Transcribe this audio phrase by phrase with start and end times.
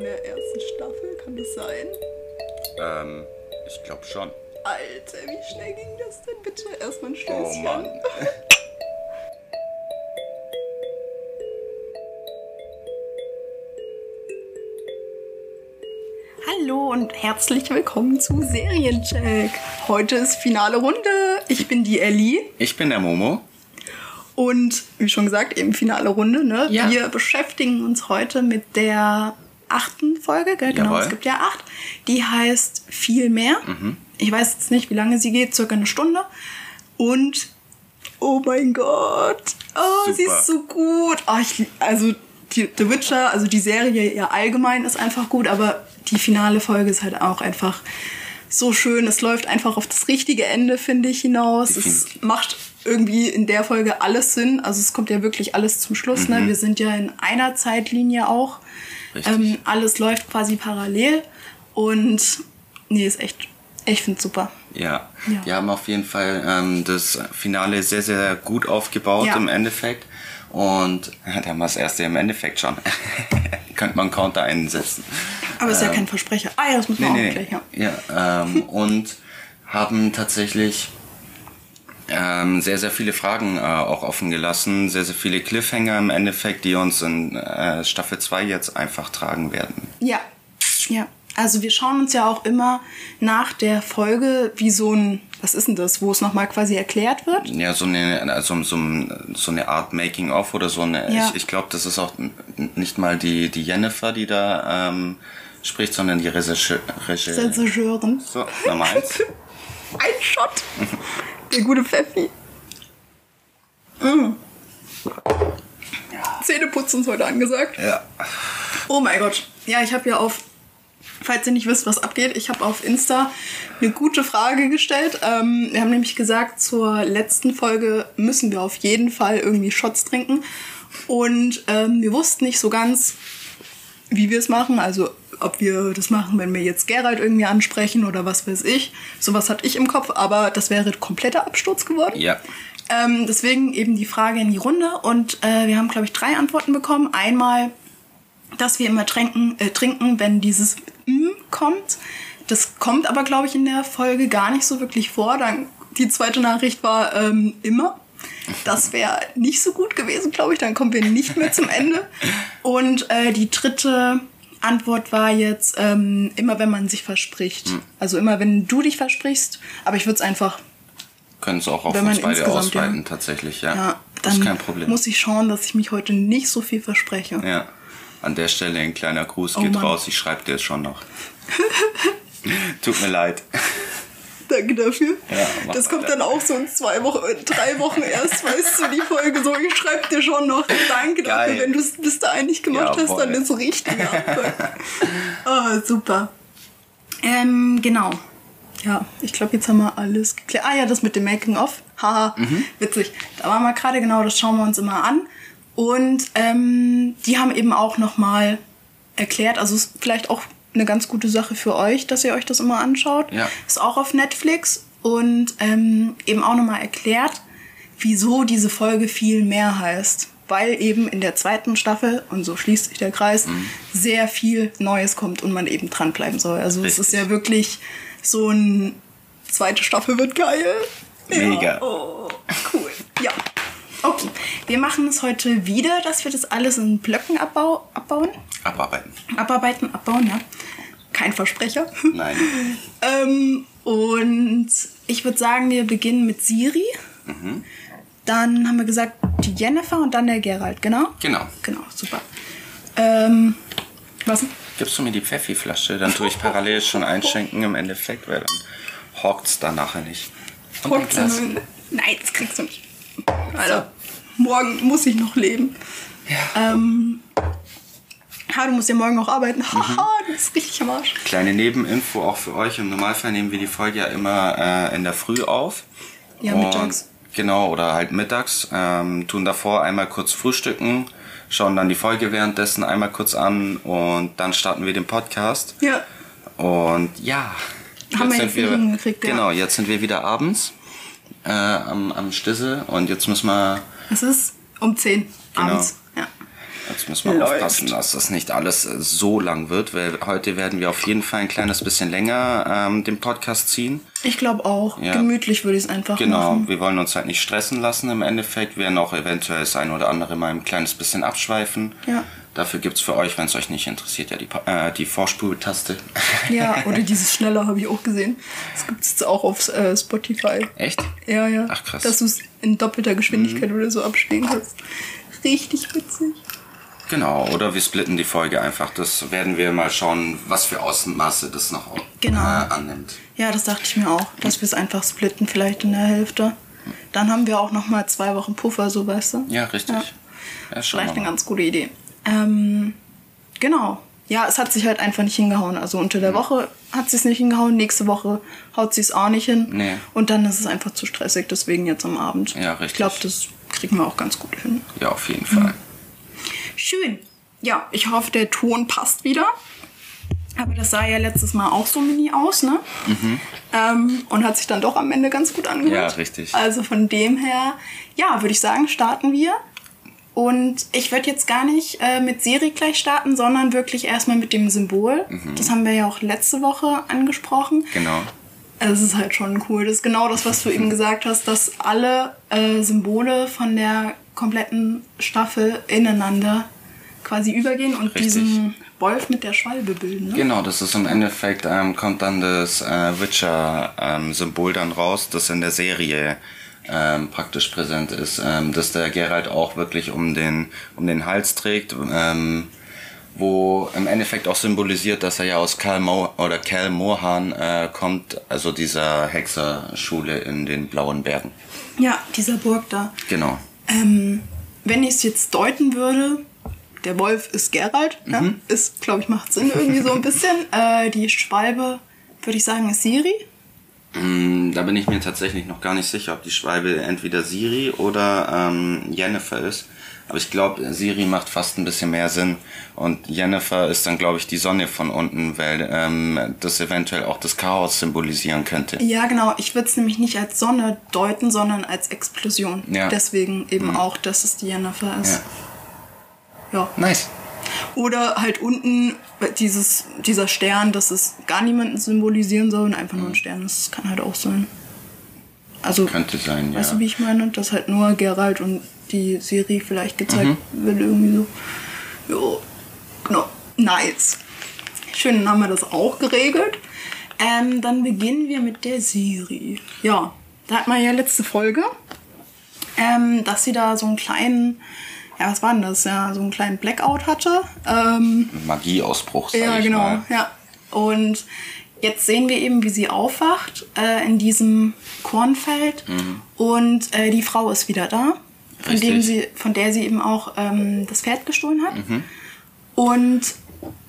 [0.00, 1.86] Von der ersten Staffel, kann das sein?
[2.80, 3.26] Ähm,
[3.66, 4.30] ich glaube schon.
[4.64, 6.62] Alter, wie schnell ging das denn bitte?
[6.80, 7.44] Erstmal ein Stößchen.
[7.44, 7.84] Oh Mann.
[16.46, 19.50] Hallo und herzlich willkommen zu Seriencheck.
[19.86, 20.98] Heute ist finale Runde.
[21.48, 23.42] Ich bin die Ellie Ich bin der Momo.
[24.34, 26.42] und wie schon gesagt, eben finale Runde.
[26.42, 26.68] Ne?
[26.70, 26.88] Ja.
[26.90, 29.36] Wir beschäftigen uns heute mit der
[29.70, 30.56] achten Folge.
[30.56, 30.72] Gell?
[30.72, 31.64] Genau, es gibt ja acht.
[32.06, 33.56] Die heißt Viel mehr.
[33.66, 33.96] Mhm.
[34.18, 36.20] Ich weiß jetzt nicht, wie lange sie geht, circa eine Stunde.
[36.96, 37.48] Und
[38.18, 39.42] oh mein Gott,
[39.74, 41.18] oh, sie ist so gut.
[41.26, 42.12] Oh, ich, also
[42.52, 46.90] die, The Witcher, also die Serie ja allgemein ist einfach gut, aber die finale Folge
[46.90, 47.80] ist halt auch einfach
[48.48, 49.06] so schön.
[49.06, 51.76] Es läuft einfach auf das richtige Ende, finde ich, hinaus.
[51.76, 54.60] Es macht irgendwie in der Folge alles Sinn.
[54.60, 56.28] Also es kommt ja wirklich alles zum Schluss.
[56.28, 56.46] Ne?
[56.46, 58.58] Wir sind ja in einer Zeitlinie auch.
[59.14, 61.22] Ähm, alles läuft quasi parallel.
[61.74, 62.20] Und
[62.88, 63.48] nee, ist echt,
[63.86, 64.50] ich finde super.
[64.74, 65.08] Ja.
[65.26, 65.40] Ja.
[65.44, 69.36] Die haben auf jeden Fall ähm, das Finale sehr, sehr gut aufgebaut Ja.
[69.36, 70.06] im Endeffekt.
[70.50, 72.76] Und ja, da haben wir das erste im Endeffekt schon.
[73.76, 75.04] Könnte man einen Counter einsetzen.
[75.58, 76.50] Aber ist ja Ähm, kein Versprecher.
[76.56, 77.92] Ah ja, das muss man Nee, auch nee, gleich, ja.
[78.08, 78.42] ja.
[78.42, 79.16] ähm, und
[79.66, 80.88] haben tatsächlich
[82.10, 86.64] ähm, sehr, sehr viele Fragen äh, auch offen gelassen, sehr, sehr viele Cliffhanger im Endeffekt,
[86.64, 89.74] die uns in äh, Staffel 2 jetzt einfach tragen werden.
[90.00, 90.20] Ja,
[90.88, 91.06] ja.
[91.36, 92.80] Also wir schauen uns ja auch immer
[93.20, 97.24] nach der Folge wie so ein, was ist denn das, wo es nochmal quasi erklärt
[97.26, 97.48] wird.
[97.48, 98.76] Ja, so eine, also so,
[99.34, 101.28] so eine Art Making-of oder so eine, Ja.
[101.28, 102.12] ich, ich glaube, das ist auch
[102.74, 105.16] nicht mal die, die Jennifer, die da ähm,
[105.62, 108.20] spricht, sondern die Regisseurin.
[108.20, 109.20] So, Nummer eins.
[109.98, 110.62] Ein Shot.
[111.52, 112.30] Der gute Pfeffi.
[114.00, 114.32] Mm.
[116.42, 117.78] Zähneputzen ist heute angesagt.
[117.78, 118.02] ja.
[118.88, 119.46] Oh mein Gott.
[119.66, 120.42] Ja, ich habe ja auf,
[121.22, 123.30] falls ihr nicht wisst, was abgeht, ich habe auf Insta
[123.80, 125.20] eine gute Frage gestellt.
[125.22, 130.04] Ähm, wir haben nämlich gesagt, zur letzten Folge müssen wir auf jeden Fall irgendwie Shots
[130.04, 130.42] trinken.
[131.06, 133.14] Und ähm, wir wussten nicht so ganz,
[134.08, 134.80] wie wir es machen.
[134.80, 138.92] Also ob wir das machen, wenn wir jetzt Gerald irgendwie ansprechen oder was weiß ich.
[139.18, 142.18] Sowas hatte ich im Kopf, aber das wäre kompletter Absturz geworden.
[142.18, 142.40] Ja.
[142.88, 146.36] Ähm, deswegen eben die Frage in die Runde und äh, wir haben, glaube ich, drei
[146.36, 147.10] Antworten bekommen.
[147.12, 147.70] Einmal,
[148.58, 151.98] dass wir immer trinken, äh, trinken wenn dieses M kommt.
[152.48, 155.38] Das kommt aber, glaube ich, in der Folge gar nicht so wirklich vor.
[155.38, 155.66] Dann,
[155.98, 158.00] die zweite Nachricht war ähm, immer.
[158.64, 160.58] Das wäre nicht so gut gewesen, glaube ich.
[160.58, 162.08] Dann kommen wir nicht mehr zum Ende.
[162.62, 164.20] Und äh, die dritte
[164.60, 167.70] Antwort war jetzt ähm, immer, wenn man sich verspricht.
[167.98, 169.60] Also immer, wenn du dich versprichst.
[169.84, 170.58] Aber ich würde es einfach
[171.40, 173.02] Können es auch auf Wenn uns beide ausweiten, ja.
[173.04, 173.74] tatsächlich, ja.
[173.74, 174.88] Ja, dann ist kein Problem.
[174.88, 177.40] muss ich schauen, dass ich mich heute nicht so viel verspreche.
[177.44, 177.68] Ja.
[178.22, 179.82] An der Stelle ein kleiner Gruß Oh geht Mann.
[179.84, 180.06] raus.
[180.06, 181.02] Ich schreibe dir es schon noch.
[182.82, 183.42] Tut mir leid.
[184.50, 185.16] Danke dafür.
[185.30, 188.88] Ja, das kommt dann auch so in zwei Wochen, in drei Wochen erst, weißt du,
[188.94, 190.66] die Folge so, ich schreib dir schon noch.
[190.88, 191.48] Danke Geil.
[191.50, 193.22] dafür, wenn du es bis dahin nicht gemacht hast, Jawohl.
[193.26, 193.94] dann ist richtig.
[195.44, 196.28] Ah, super.
[197.22, 198.10] Ähm, genau.
[198.84, 200.64] Ja, ich glaube, jetzt haben wir alles geklärt.
[200.66, 201.82] Ah ja, das mit dem Making-of.
[202.00, 202.64] Haha, Mhm.
[202.78, 203.12] witzig.
[203.38, 205.22] Da waren wir gerade, genau, das schauen wir uns immer an.
[205.74, 208.58] Und ähm, die haben eben auch nochmal
[209.16, 210.42] erklärt, also vielleicht auch
[210.74, 213.32] eine ganz gute Sache für euch, dass ihr euch das immer anschaut.
[213.32, 213.48] Ja.
[213.66, 217.32] Ist auch auf Netflix und ähm, eben auch nochmal erklärt,
[217.98, 220.28] wieso diese Folge viel mehr heißt.
[220.48, 223.66] Weil eben in der zweiten Staffel, und so schließt sich der Kreis, Mhm.
[223.92, 226.58] sehr viel Neues kommt und man eben dranbleiben soll.
[226.60, 227.20] Also es ist Richtig.
[227.20, 227.78] ja wirklich
[228.22, 228.94] so ein
[229.48, 230.64] zweite Staffel wird geil.
[231.28, 231.62] Mega.
[231.74, 231.82] Ja.
[231.82, 232.28] Oh,
[232.72, 232.90] cool.
[233.22, 233.30] Ja.
[234.02, 234.28] Okay.
[234.66, 238.30] Wir machen es heute wieder, dass wir das alles in Blöcken abbau abbauen.
[238.64, 239.12] Abarbeiten.
[239.36, 240.40] Abarbeiten, abbauen, ja.
[241.12, 241.86] Kein Versprecher.
[242.14, 242.36] Nein.
[243.02, 244.70] Ähm, und
[245.06, 246.84] ich würde sagen, wir beginnen mit Siri.
[248.24, 249.14] Dann haben wir gesagt,
[249.44, 251.08] die Jennifer und dann der Gerald, genau?
[251.20, 251.46] Genau.
[251.62, 252.20] Genau, super.
[252.96, 253.54] Ähm,
[254.26, 254.44] was?
[254.78, 255.98] Gibst du mir die Pfeffi-Flasche?
[255.98, 260.30] Dann tue ich parallel schon einschenken im Endeffekt, weil dann hockt's da nachher nicht.
[260.84, 261.14] Und
[261.90, 262.82] Nein, das kriegst du nicht.
[263.56, 263.90] Alter,
[264.36, 265.76] morgen muss ich noch leben.
[266.28, 266.72] Ja.
[266.72, 267.20] Ähm,
[268.56, 269.60] ha, du musst ja morgen auch arbeiten.
[269.60, 269.64] Mhm.
[269.96, 271.14] Haha, du bist richtig am Arsch.
[271.24, 272.78] Kleine Nebeninfo auch für euch.
[272.78, 275.84] Im Normalfall nehmen wir die Folge ja immer äh, in der Früh auf.
[276.40, 277.06] Ja, Und- mittags.
[277.32, 278.66] Genau, oder halt mittags.
[278.72, 281.06] Ähm, tun davor einmal kurz frühstücken,
[281.48, 285.76] schauen dann die Folge währenddessen einmal kurz an und dann starten wir den Podcast.
[285.80, 286.02] Ja.
[286.56, 287.54] Und ja,
[288.18, 289.30] Haben wir sind jetzt wieder hingekriegt, ja.
[289.30, 290.72] Genau, jetzt sind wir wieder abends
[291.44, 295.66] äh, am, am Stissel und jetzt müssen wir Es ist um 10 Genau.
[295.72, 295.96] abends.
[296.16, 296.26] Ja.
[296.88, 297.52] Jetzt müssen wir Läuft.
[297.54, 301.22] aufpassen, dass das nicht alles äh, so lang wird, weil heute werden wir auf jeden
[301.22, 304.00] Fall ein kleines bisschen länger ähm, den Podcast ziehen.
[304.22, 305.00] Ich glaube auch.
[305.00, 305.12] Ja.
[305.12, 306.68] Gemütlich würde ich es einfach Genau, machen.
[306.68, 308.76] wir wollen uns halt nicht stressen lassen im Endeffekt.
[308.76, 311.92] Wir werden auch eventuell das ein oder andere mal ein kleines bisschen abschweifen.
[312.06, 312.24] Ja.
[312.60, 315.96] Dafür gibt's für euch, wenn es euch nicht interessiert, ja die, äh, die Vorspultaste.
[316.50, 318.36] Ja, oder dieses Schneller habe ich auch gesehen.
[318.74, 320.66] Das gibt es jetzt auch auf äh, Spotify.
[320.76, 321.02] Echt?
[321.26, 321.64] Ja, ja.
[321.70, 322.02] Ach, krass.
[322.02, 324.76] Dass du es in doppelter Geschwindigkeit oder so abspielen kannst.
[325.42, 326.34] Richtig witzig.
[327.08, 328.90] Genau, oder wir splitten die Folge einfach.
[328.92, 332.40] Das werden wir mal schauen, was für Ausmaße das noch Genau.
[332.42, 333.14] äh, annimmt.
[333.38, 336.52] Ja, das dachte ich mir auch, dass wir es einfach splitten, vielleicht in der Hälfte.
[337.12, 339.46] Dann haben wir auch noch mal zwei Wochen Puffer, so weißt du.
[339.48, 339.96] Ja, richtig.
[339.96, 340.02] Ja.
[340.74, 341.88] Ja, Vielleicht eine ganz gute Idee.
[342.30, 342.94] Ähm,
[343.58, 344.00] genau.
[344.28, 345.76] Ja, es hat sich halt einfach nicht hingehauen.
[345.76, 348.40] Also unter der Woche hat sie es nicht hingehauen, nächste Woche
[348.76, 349.68] haut sie es auch nicht hin.
[349.72, 349.96] Nee.
[350.14, 352.54] Und dann ist es einfach zu stressig, deswegen jetzt am Abend.
[352.54, 352.86] Ja, richtig.
[352.86, 354.82] Ich glaube, das kriegen wir auch ganz gut hin.
[355.00, 355.74] Ja, auf jeden Fall.
[356.76, 357.18] Schön.
[357.60, 359.46] Ja, ich hoffe, der Ton passt wieder.
[360.56, 362.80] Aber das sah ja letztes Mal auch so mini aus, ne?
[363.72, 366.12] Ähm, und hat sich dann doch am Ende ganz gut angehört.
[366.12, 366.54] Ja, richtig.
[366.54, 367.74] Also von dem her,
[368.16, 369.52] ja, würde ich sagen, starten wir.
[370.34, 374.52] Und ich würde jetzt gar nicht äh, mit Siri gleich starten, sondern wirklich erstmal mit
[374.52, 375.26] dem Symbol.
[375.56, 377.84] Das haben wir ja auch letzte Woche angesprochen.
[377.92, 378.22] Genau.
[378.78, 379.84] Es ist halt schon cool.
[379.84, 384.14] Das ist genau das, was du eben gesagt hast, dass alle äh, Symbole von der
[384.34, 386.64] kompletten Staffel ineinander
[387.24, 388.22] quasi übergehen und Richtig.
[388.22, 390.28] diesen Wolf mit der Schwalbe bilden.
[390.28, 390.34] Ne?
[390.34, 395.60] Genau, das ist im Endeffekt, ähm, kommt dann das äh, Witcher-Symbol dann raus, das in
[395.60, 396.36] der Serie
[396.88, 401.54] ähm, praktisch präsent ist, ähm, dass der Geralt auch wirklich um den, um den Hals
[401.54, 402.68] trägt, ähm,
[403.36, 407.88] wo im Endeffekt auch symbolisiert, dass er ja aus Cal Mo oder Cal Mohan äh,
[407.92, 411.52] kommt, also dieser Hexerschule in den Blauen Bergen.
[411.98, 413.12] Ja, dieser Burg da.
[413.28, 413.58] Genau.
[413.88, 414.42] Ähm,
[414.84, 416.44] wenn ich es jetzt deuten würde,
[417.04, 418.60] der Wolf ist Geralt, ja, Mhm.
[418.68, 420.56] ist, glaube ich, macht Sinn irgendwie so ein bisschen.
[420.72, 421.98] Äh, die Schwalbe,
[422.42, 423.32] würde ich sagen, ist Siri.
[424.14, 427.90] Mm, Da bin ich mir tatsächlich noch gar nicht sicher, ob die Schwalbe entweder Siri
[427.96, 429.86] oder ähm, Jennifer ist.
[430.28, 432.56] Aber ich glaube, Siri macht fast ein bisschen mehr Sinn.
[432.94, 437.38] Und Jennifer ist dann, glaube ich, die Sonne von unten, weil ähm, das eventuell auch
[437.38, 439.02] das Chaos symbolisieren könnte.
[439.02, 439.54] Ja, genau.
[439.58, 442.84] Ich würde es nämlich nicht als Sonne deuten, sondern als Explosion.
[442.88, 443.06] Ja.
[443.06, 443.10] Mhm.
[443.10, 445.40] Deswegen eben auch, dass es die Jennifer ist.
[446.72, 446.88] Ja.
[446.96, 447.28] Nice.
[447.94, 449.14] Oder halt unten
[449.58, 453.86] dieses, dieser Stern, dass es gar niemanden symbolisieren soll und einfach nur ein Stern ist.
[453.86, 454.66] Das kann halt auch sein.
[455.82, 456.94] Also, Könnte sein, weißt ja.
[456.94, 457.48] du, wie ich meine?
[457.48, 458.82] Dass halt nur Geralt und
[459.12, 460.84] die Serie vielleicht gezeigt Mhm.
[460.86, 461.46] wird, irgendwie so.
[462.28, 462.62] Jo,
[463.24, 463.48] genau.
[463.76, 464.38] Nice.
[465.14, 466.78] Schön, dann haben wir das auch geregelt.
[467.38, 469.80] Ähm, dann beginnen wir mit der Siri.
[470.02, 470.32] Ja,
[470.66, 471.82] da hat man ja letzte Folge,
[472.98, 474.80] ähm, dass sie da so einen kleinen,
[475.40, 476.04] ja, was war denn das?
[476.04, 477.62] Ja, so einen kleinen Blackout hatte.
[477.86, 479.98] Ähm, Magieausbruch, sag ja, ich genau.
[479.98, 480.22] mal.
[480.28, 480.50] Ja.
[480.90, 481.44] Und
[482.02, 484.92] jetzt sehen wir eben, wie sie aufwacht äh, in diesem
[485.22, 486.04] Kornfeld.
[486.56, 488.34] Und äh, die Frau ist wieder da,
[488.80, 489.08] von, Richtig.
[489.08, 491.94] dem sie, von der sie eben auch ähm, das Pferd gestohlen hat.
[492.94, 493.40] Und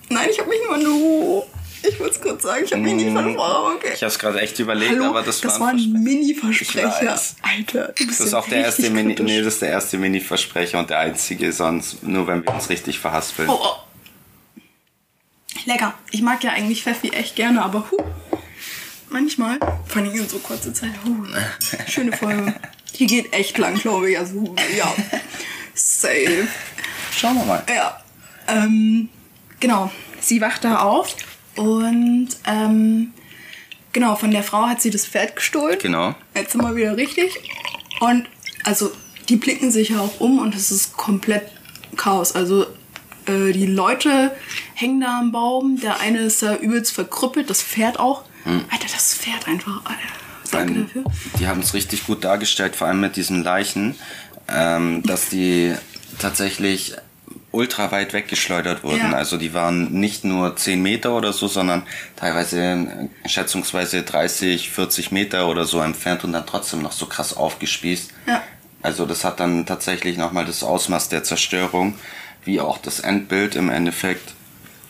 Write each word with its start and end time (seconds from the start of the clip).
nein, 0.09 0.27
ich 0.29 0.39
habe 0.39 0.49
mich 0.49 0.59
nur 0.67 0.77
nur. 0.77 1.47
Ich 1.83 1.99
wollte 1.99 2.15
es 2.15 2.21
kurz 2.21 2.43
sagen, 2.43 2.63
ich 2.65 2.71
habe 2.71 2.83
mich 2.83 2.93
nicht 2.93 3.11
versprochen. 3.11 3.75
Okay. 3.75 3.91
Ich 3.93 4.01
habe 4.01 4.11
es 4.11 4.19
gerade 4.19 4.41
echt 4.41 4.59
überlegt, 4.59 4.91
Hallo, 4.91 5.05
aber 5.05 5.23
das, 5.23 5.41
das 5.41 5.59
war 5.59 5.69
ein 5.69 6.03
Mini-Versprecher. 6.03 7.19
Alter, 7.41 7.93
du 7.97 8.05
bist 8.07 8.19
Das 8.19 8.27
ist 8.27 8.33
ja 8.33 8.39
auch 8.39 8.47
der 8.47 8.65
erste 8.65 8.89
Mini, 8.89 9.15
nee, 9.21 9.41
das 9.41 9.55
ist 9.55 9.61
der 9.61 9.69
erste 9.69 9.97
Mini-Versprecher 9.97 10.79
und 10.79 10.89
der 10.89 10.99
einzige 10.99 11.51
sonst, 11.51 12.03
nur 12.03 12.27
wenn 12.27 12.43
wir 12.43 12.53
uns 12.53 12.69
richtig 12.69 12.99
verhaspeln. 12.99 13.49
Oh, 13.49 13.59
oh. 13.59 13.75
Lecker. 15.65 15.93
Ich 16.11 16.21
mag 16.21 16.43
ja 16.43 16.51
eigentlich 16.51 16.83
Pfeffi 16.83 17.09
echt 17.09 17.35
gerne, 17.35 17.63
aber 17.63 17.89
huh, 17.91 18.03
manchmal, 19.09 19.59
vor 19.87 20.01
allem 20.01 20.11
in 20.11 20.27
so 20.27 20.39
kurzer 20.39 20.73
Zeit, 20.73 20.91
huh, 21.05 21.25
schöne 21.87 22.15
Folge. 22.15 22.53
Die 22.97 23.07
geht 23.07 23.33
echt 23.33 23.57
lang, 23.57 23.75
glaube 23.75 24.11
ich. 24.11 24.17
Also, 24.17 24.55
ja, 24.77 24.93
safe. 25.73 26.47
Schauen 27.15 27.35
wir 27.35 27.45
mal. 27.45 27.63
Ja, 27.73 28.01
ähm, 28.47 29.09
genau. 29.59 29.91
Sie 30.19 30.39
wacht 30.41 30.63
da 30.63 30.79
auf 30.79 31.15
und 31.55 32.29
ähm, 32.45 33.13
genau, 33.93 34.15
von 34.15 34.31
der 34.31 34.43
Frau 34.43 34.67
hat 34.67 34.81
sie 34.81 34.89
das 34.89 35.05
Pferd 35.05 35.35
gestohlen. 35.35 35.77
Genau. 35.81 36.15
Jetzt 36.35 36.51
sind 36.53 36.61
wir 36.61 36.75
wieder 36.75 36.95
richtig. 36.97 37.39
Und 37.99 38.25
also 38.63 38.91
die 39.29 39.35
blicken 39.35 39.71
sich 39.71 39.89
ja 39.89 39.99
auch 39.99 40.19
um 40.19 40.39
und 40.39 40.55
es 40.55 40.71
ist 40.71 40.95
komplett 40.97 41.43
Chaos. 41.97 42.33
Also 42.33 42.65
äh, 43.27 43.51
die 43.51 43.65
Leute 43.67 44.31
hängen 44.73 45.01
da 45.01 45.19
am 45.19 45.31
Baum, 45.31 45.79
der 45.79 45.99
eine 45.99 46.19
ist 46.19 46.41
da 46.41 46.55
übelst 46.55 46.93
verkrüppelt, 46.93 47.49
das 47.49 47.61
Pferd 47.61 47.99
auch. 47.99 48.23
Alter, 48.45 48.87
das 48.91 49.13
Pferd 49.13 49.47
einfach. 49.47 49.81
Alter, 49.85 49.99
danke 50.51 50.73
Ein- 50.73 50.83
dafür. 50.85 51.03
Die 51.39 51.47
haben 51.47 51.59
es 51.59 51.73
richtig 51.75 52.07
gut 52.07 52.23
dargestellt, 52.23 52.75
vor 52.75 52.87
allem 52.87 52.99
mit 53.01 53.15
diesen 53.15 53.43
Leichen, 53.43 53.95
ähm, 54.47 55.03
dass 55.03 55.29
die 55.29 55.75
tatsächlich 56.17 56.95
ultra 57.51 57.91
weit 57.91 58.13
weggeschleudert 58.13 58.83
wurden. 58.83 59.11
Ja. 59.11 59.13
Also 59.13 59.37
die 59.37 59.53
waren 59.53 59.91
nicht 59.91 60.23
nur 60.23 60.55
10 60.55 60.81
Meter 60.81 61.15
oder 61.15 61.33
so, 61.33 61.47
sondern 61.47 61.83
teilweise 62.15 62.59
äh, 62.61 63.29
schätzungsweise 63.29 64.03
30, 64.03 64.69
40 64.71 65.11
Meter 65.11 65.47
oder 65.47 65.65
so 65.65 65.79
entfernt 65.81 66.23
und 66.23 66.33
dann 66.33 66.45
trotzdem 66.45 66.81
noch 66.81 66.91
so 66.93 67.05
krass 67.07 67.35
aufgespießt. 67.35 68.11
Ja. 68.27 68.41
Also 68.81 69.05
das 69.05 69.23
hat 69.23 69.39
dann 69.39 69.65
tatsächlich 69.65 70.17
nochmal 70.17 70.45
das 70.45 70.63
Ausmaß 70.63 71.09
der 71.09 71.23
Zerstörung, 71.23 71.95
wie 72.45 72.59
auch 72.59 72.77
das 72.79 72.99
Endbild 73.01 73.55
im 73.55 73.69
Endeffekt 73.69 74.33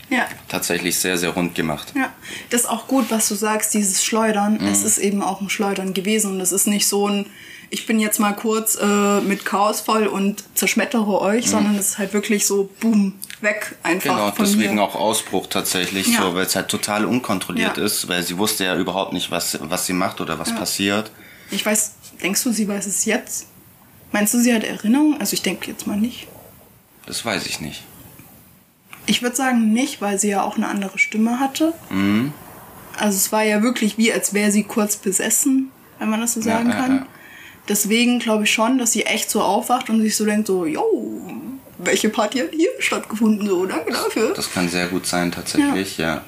Ja. 0.10 0.28
tatsächlich 0.48 0.98
sehr, 0.98 1.18
sehr 1.18 1.32
rund 1.32 1.56
gemacht. 1.56 1.92
Ja, 1.96 2.10
das 2.50 2.62
ist 2.62 2.68
auch 2.70 2.88
gut, 2.88 3.06
was 3.10 3.28
du 3.28 3.36
sagst, 3.36 3.74
dieses 3.74 4.04
Schleudern. 4.04 4.60
Mhm. 4.62 4.68
Es 4.68 4.84
ist 4.84 4.98
eben 4.98 5.22
auch 5.24 5.42
ein 5.42 5.50
Schleudern 5.50 5.94
gewesen 5.94 6.34
und 6.34 6.42
es 6.42 6.52
ist 6.52 6.68
nicht 6.68 6.88
so 6.88 7.08
ein, 7.10 7.26
ich 7.74 7.88
bin 7.88 8.00
jetzt 8.00 8.20
mal 8.20 8.34
kurz 8.34 8.76
äh, 8.80 9.22
mit 9.22 9.46
Chaos 9.46 9.80
voll 9.82 10.06
und 10.06 10.44
zerschmettere 10.56 11.20
euch, 11.22 11.50
sondern 11.50 11.76
es 11.78 11.92
ist 11.92 11.98
halt 11.98 12.14
wirklich 12.14 12.46
so, 12.46 12.70
boom, 12.82 13.14
weg 13.40 13.76
einfach 13.82 14.12
Mhm. 14.12 14.16
Genau, 14.18 14.32
von 14.34 14.46
deswegen 14.46 14.76
mir. 14.76 14.84
auch 14.84 14.94
Ausbruch 14.96 15.48
tatsächlich, 15.48 16.08
Ja. 16.08 16.22
so, 16.22 16.36
weil 16.36 16.46
es 16.46 16.56
halt 16.56 16.68
total 16.68 17.06
unkontrolliert 17.06 17.78
Ja. 17.78 17.84
ist, 17.86 18.08
weil 18.10 18.22
sie 18.24 18.38
wusste 18.38 18.66
ja 18.66 18.76
überhaupt 18.78 19.14
nicht, 19.14 19.32
was, 19.32 19.58
was 19.62 19.86
sie 19.86 19.94
macht 19.94 20.20
oder 20.22 20.38
was 20.38 20.54
passiert. 20.54 21.12
Ich 21.50 21.66
weiß, 21.66 21.94
denkst 22.22 22.44
du, 22.44 22.52
sie 22.52 22.68
weiß 22.68 22.86
es 22.86 23.06
jetzt? 23.06 23.48
Meinst 24.12 24.34
du, 24.34 24.40
sie 24.40 24.54
hat 24.54 24.64
Erinnerung? 24.66 25.18
Also 25.20 25.34
ich 25.34 25.42
denke 25.42 25.72
jetzt 25.72 25.88
mal 25.88 25.98
nicht. 25.98 26.28
Das 27.06 27.24
weiß 27.26 27.46
ich 27.46 27.62
nicht. 27.62 27.84
Ich 29.06 29.22
würde 29.22 29.36
sagen 29.36 29.72
nicht, 29.74 30.02
weil 30.02 30.20
sie 30.20 30.30
ja 30.30 30.44
auch 30.44 30.58
eine 30.58 30.68
andere 30.68 31.00
Stimme 31.00 31.40
hatte. 31.40 31.74
Mhm. 31.90 32.34
Also 33.00 33.16
es 33.18 33.32
war 33.32 33.44
ja 33.44 33.62
wirklich 33.64 33.98
wie, 33.98 34.12
als 34.12 34.34
wäre 34.34 34.52
sie 34.52 34.64
kurz 34.64 34.98
besessen, 34.98 35.72
wenn 36.00 36.10
man 36.10 36.20
das 36.20 36.34
so 36.34 36.42
sagen 36.42 36.70
ja, 36.70 36.76
kann. 36.76 36.96
ja. 36.98 37.06
Deswegen 37.70 38.20
glaube 38.20 38.44
ich 38.46 38.52
schon, 38.52 38.78
dass 38.78 38.92
sie 38.92 39.04
echt 39.06 39.30
so 39.30 39.42
aufwacht 39.42 39.90
und 39.90 40.02
sich 40.02 40.16
so 40.16 40.26
denkt, 40.26 40.48
so, 40.48 40.66
yo, 40.66 40.84
welche 41.78 42.10
Party 42.10 42.40
hat 42.40 42.50
hier 42.52 42.70
stattgefunden? 42.80 43.48
So, 43.48 43.66
danke 43.66 43.92
dafür. 43.92 44.34
Das 44.36 44.52
kann 44.52 44.68
sehr 44.70 44.88
gut 44.88 45.06
sein, 45.06 45.32
tatsächlich, 45.32 45.98
ja. 45.98 46.22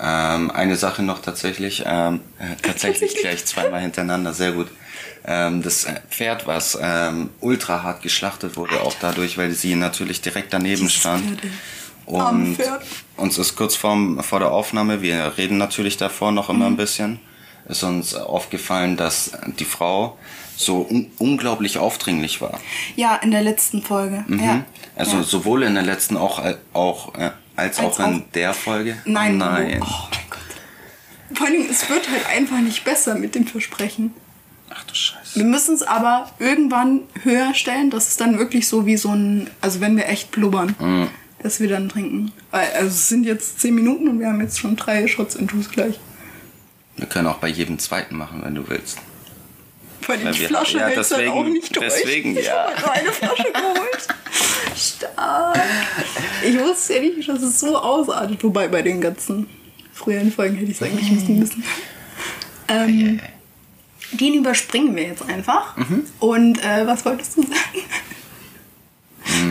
Ähm, 0.00 0.50
eine 0.52 0.76
Sache 0.76 1.02
noch 1.02 1.20
tatsächlich, 1.20 1.82
ähm, 1.84 2.20
äh, 2.38 2.54
tatsächlich 2.62 3.16
gleich 3.16 3.44
zweimal 3.44 3.80
hintereinander, 3.80 4.32
sehr 4.32 4.52
gut. 4.52 4.68
Ähm, 5.26 5.62
das 5.62 5.84
äh, 5.84 6.00
Pferd, 6.08 6.46
was 6.46 6.78
ähm, 6.80 7.30
ultra 7.40 7.82
hart 7.82 8.02
geschlachtet 8.02 8.56
wurde, 8.56 8.80
auch 8.82 8.94
dadurch, 9.00 9.36
weil 9.36 9.50
sie 9.50 9.74
natürlich 9.74 10.20
direkt 10.20 10.52
daneben 10.52 10.82
Dieses 10.82 10.94
stand. 10.94 11.24
Pferd, 11.40 11.44
ey. 11.44 11.50
Arme 12.20 12.44
Und 12.44 12.56
Pferd. 12.56 12.82
uns 13.16 13.36
ist 13.38 13.56
kurz 13.56 13.74
vorm, 13.74 14.22
vor 14.22 14.38
der 14.38 14.50
Aufnahme, 14.52 15.02
wir 15.02 15.34
reden 15.36 15.58
natürlich 15.58 15.96
davor 15.96 16.30
noch 16.32 16.48
Mhm. 16.48 16.54
immer 16.54 16.66
ein 16.66 16.76
bisschen, 16.76 17.18
ist 17.68 17.82
uns 17.82 18.14
aufgefallen, 18.14 18.96
dass 18.96 19.32
die 19.58 19.64
Frau 19.66 20.16
so 20.58 20.80
un 20.90 21.10
unglaublich 21.18 21.78
aufdringlich 21.78 22.40
war. 22.40 22.58
Ja, 22.96 23.14
in 23.16 23.30
der 23.30 23.42
letzten 23.42 23.80
Folge. 23.82 24.24
Mhm. 24.26 24.40
Ja. 24.42 24.64
Also 24.96 25.18
ja. 25.18 25.22
sowohl 25.22 25.62
in 25.62 25.74
der 25.74 25.84
letzten 25.84 26.16
auch, 26.16 26.44
äh, 26.44 26.56
auch 26.72 27.14
äh, 27.14 27.30
als, 27.54 27.78
Als 27.78 27.80
auch 27.80 27.98
in 28.00 28.14
auch- 28.22 28.32
der 28.34 28.52
Folge. 28.54 28.96
Nein, 29.04 29.34
Oh, 29.36 29.38
nein. 29.44 29.80
Oh 29.82 29.86
mein 30.10 30.20
Gott. 30.30 31.38
Vor 31.38 31.46
allem, 31.46 31.66
es 31.70 31.88
wird 31.88 32.10
halt 32.10 32.26
einfach 32.34 32.58
nicht 32.60 32.84
besser 32.84 33.14
mit 33.14 33.34
dem 33.36 33.46
Versprechen. 33.46 34.12
Ach 34.70 34.82
du 34.84 34.94
Scheiße. 34.94 35.36
Wir 35.36 35.44
müssen 35.44 35.74
es 35.76 35.82
aber 35.82 36.30
irgendwann 36.40 37.00
höher 37.22 37.54
stellen, 37.54 37.90
dass 37.90 38.08
es 38.08 38.16
dann 38.16 38.38
wirklich 38.38 38.66
so 38.68 38.84
wie 38.84 38.96
so 38.96 39.10
ein, 39.10 39.48
also 39.60 39.80
wenn 39.80 39.96
wir 39.96 40.08
echt 40.08 40.30
blubbern, 40.32 40.74
Mhm. 40.78 41.08
dass 41.42 41.60
wir 41.60 41.68
dann 41.68 41.88
trinken. 41.88 42.32
Also 42.50 42.88
es 42.88 43.08
sind 43.08 43.24
jetzt 43.24 43.60
zehn 43.60 43.74
Minuten 43.76 44.08
und 44.08 44.18
wir 44.20 44.26
haben 44.26 44.40
jetzt 44.40 44.58
schon 44.58 44.74
drei 44.76 45.06
Shots 45.06 45.36
Intus 45.36 45.70
gleich. 45.70 45.98
Wir 46.96 47.06
können 47.06 47.28
auch 47.28 47.38
bei 47.38 47.48
jedem 47.48 47.78
zweiten 47.78 48.16
machen, 48.16 48.40
wenn 48.42 48.54
du 48.56 48.68
willst. 48.68 48.98
Weil 50.08 50.24
Weil 50.24 50.32
die 50.32 50.40
wir- 50.40 50.48
Flasche 50.48 50.78
ja, 50.78 50.88
deswegen- 50.88 51.20
dann 51.26 51.30
auch 51.30 51.44
nicht 51.44 51.76
durch. 51.76 51.86
deswegen, 51.86 52.36
ich 52.36 52.46
ja. 52.46 52.66
habe 52.70 52.80
nur 52.80 52.90
eine 52.90 53.12
Flasche 53.12 53.44
geholt. 53.52 54.08
Stark. 54.76 55.60
Ich 56.44 56.58
wusste 56.58 56.94
ja 56.94 57.00
nicht, 57.02 57.28
dass 57.28 57.42
es 57.42 57.60
so 57.60 57.76
ausartet. 57.78 58.42
Wobei 58.42 58.68
bei 58.68 58.82
den 58.82 59.00
ganzen 59.00 59.46
früheren 59.92 60.32
Folgen 60.32 60.56
hätte 60.56 60.70
ich 60.70 60.80
es 60.80 60.82
eigentlich 60.82 61.10
wissen 61.14 61.38
müssen. 61.38 61.64
Ähm, 62.68 63.20
den 64.12 64.34
überspringen 64.34 64.94
wir 64.96 65.02
jetzt 65.04 65.28
einfach. 65.28 65.76
Mhm. 65.76 66.04
Und 66.20 66.64
äh, 66.64 66.86
was 66.86 67.04
wolltest 67.04 67.36
du 67.36 67.42
sagen? 67.42 67.58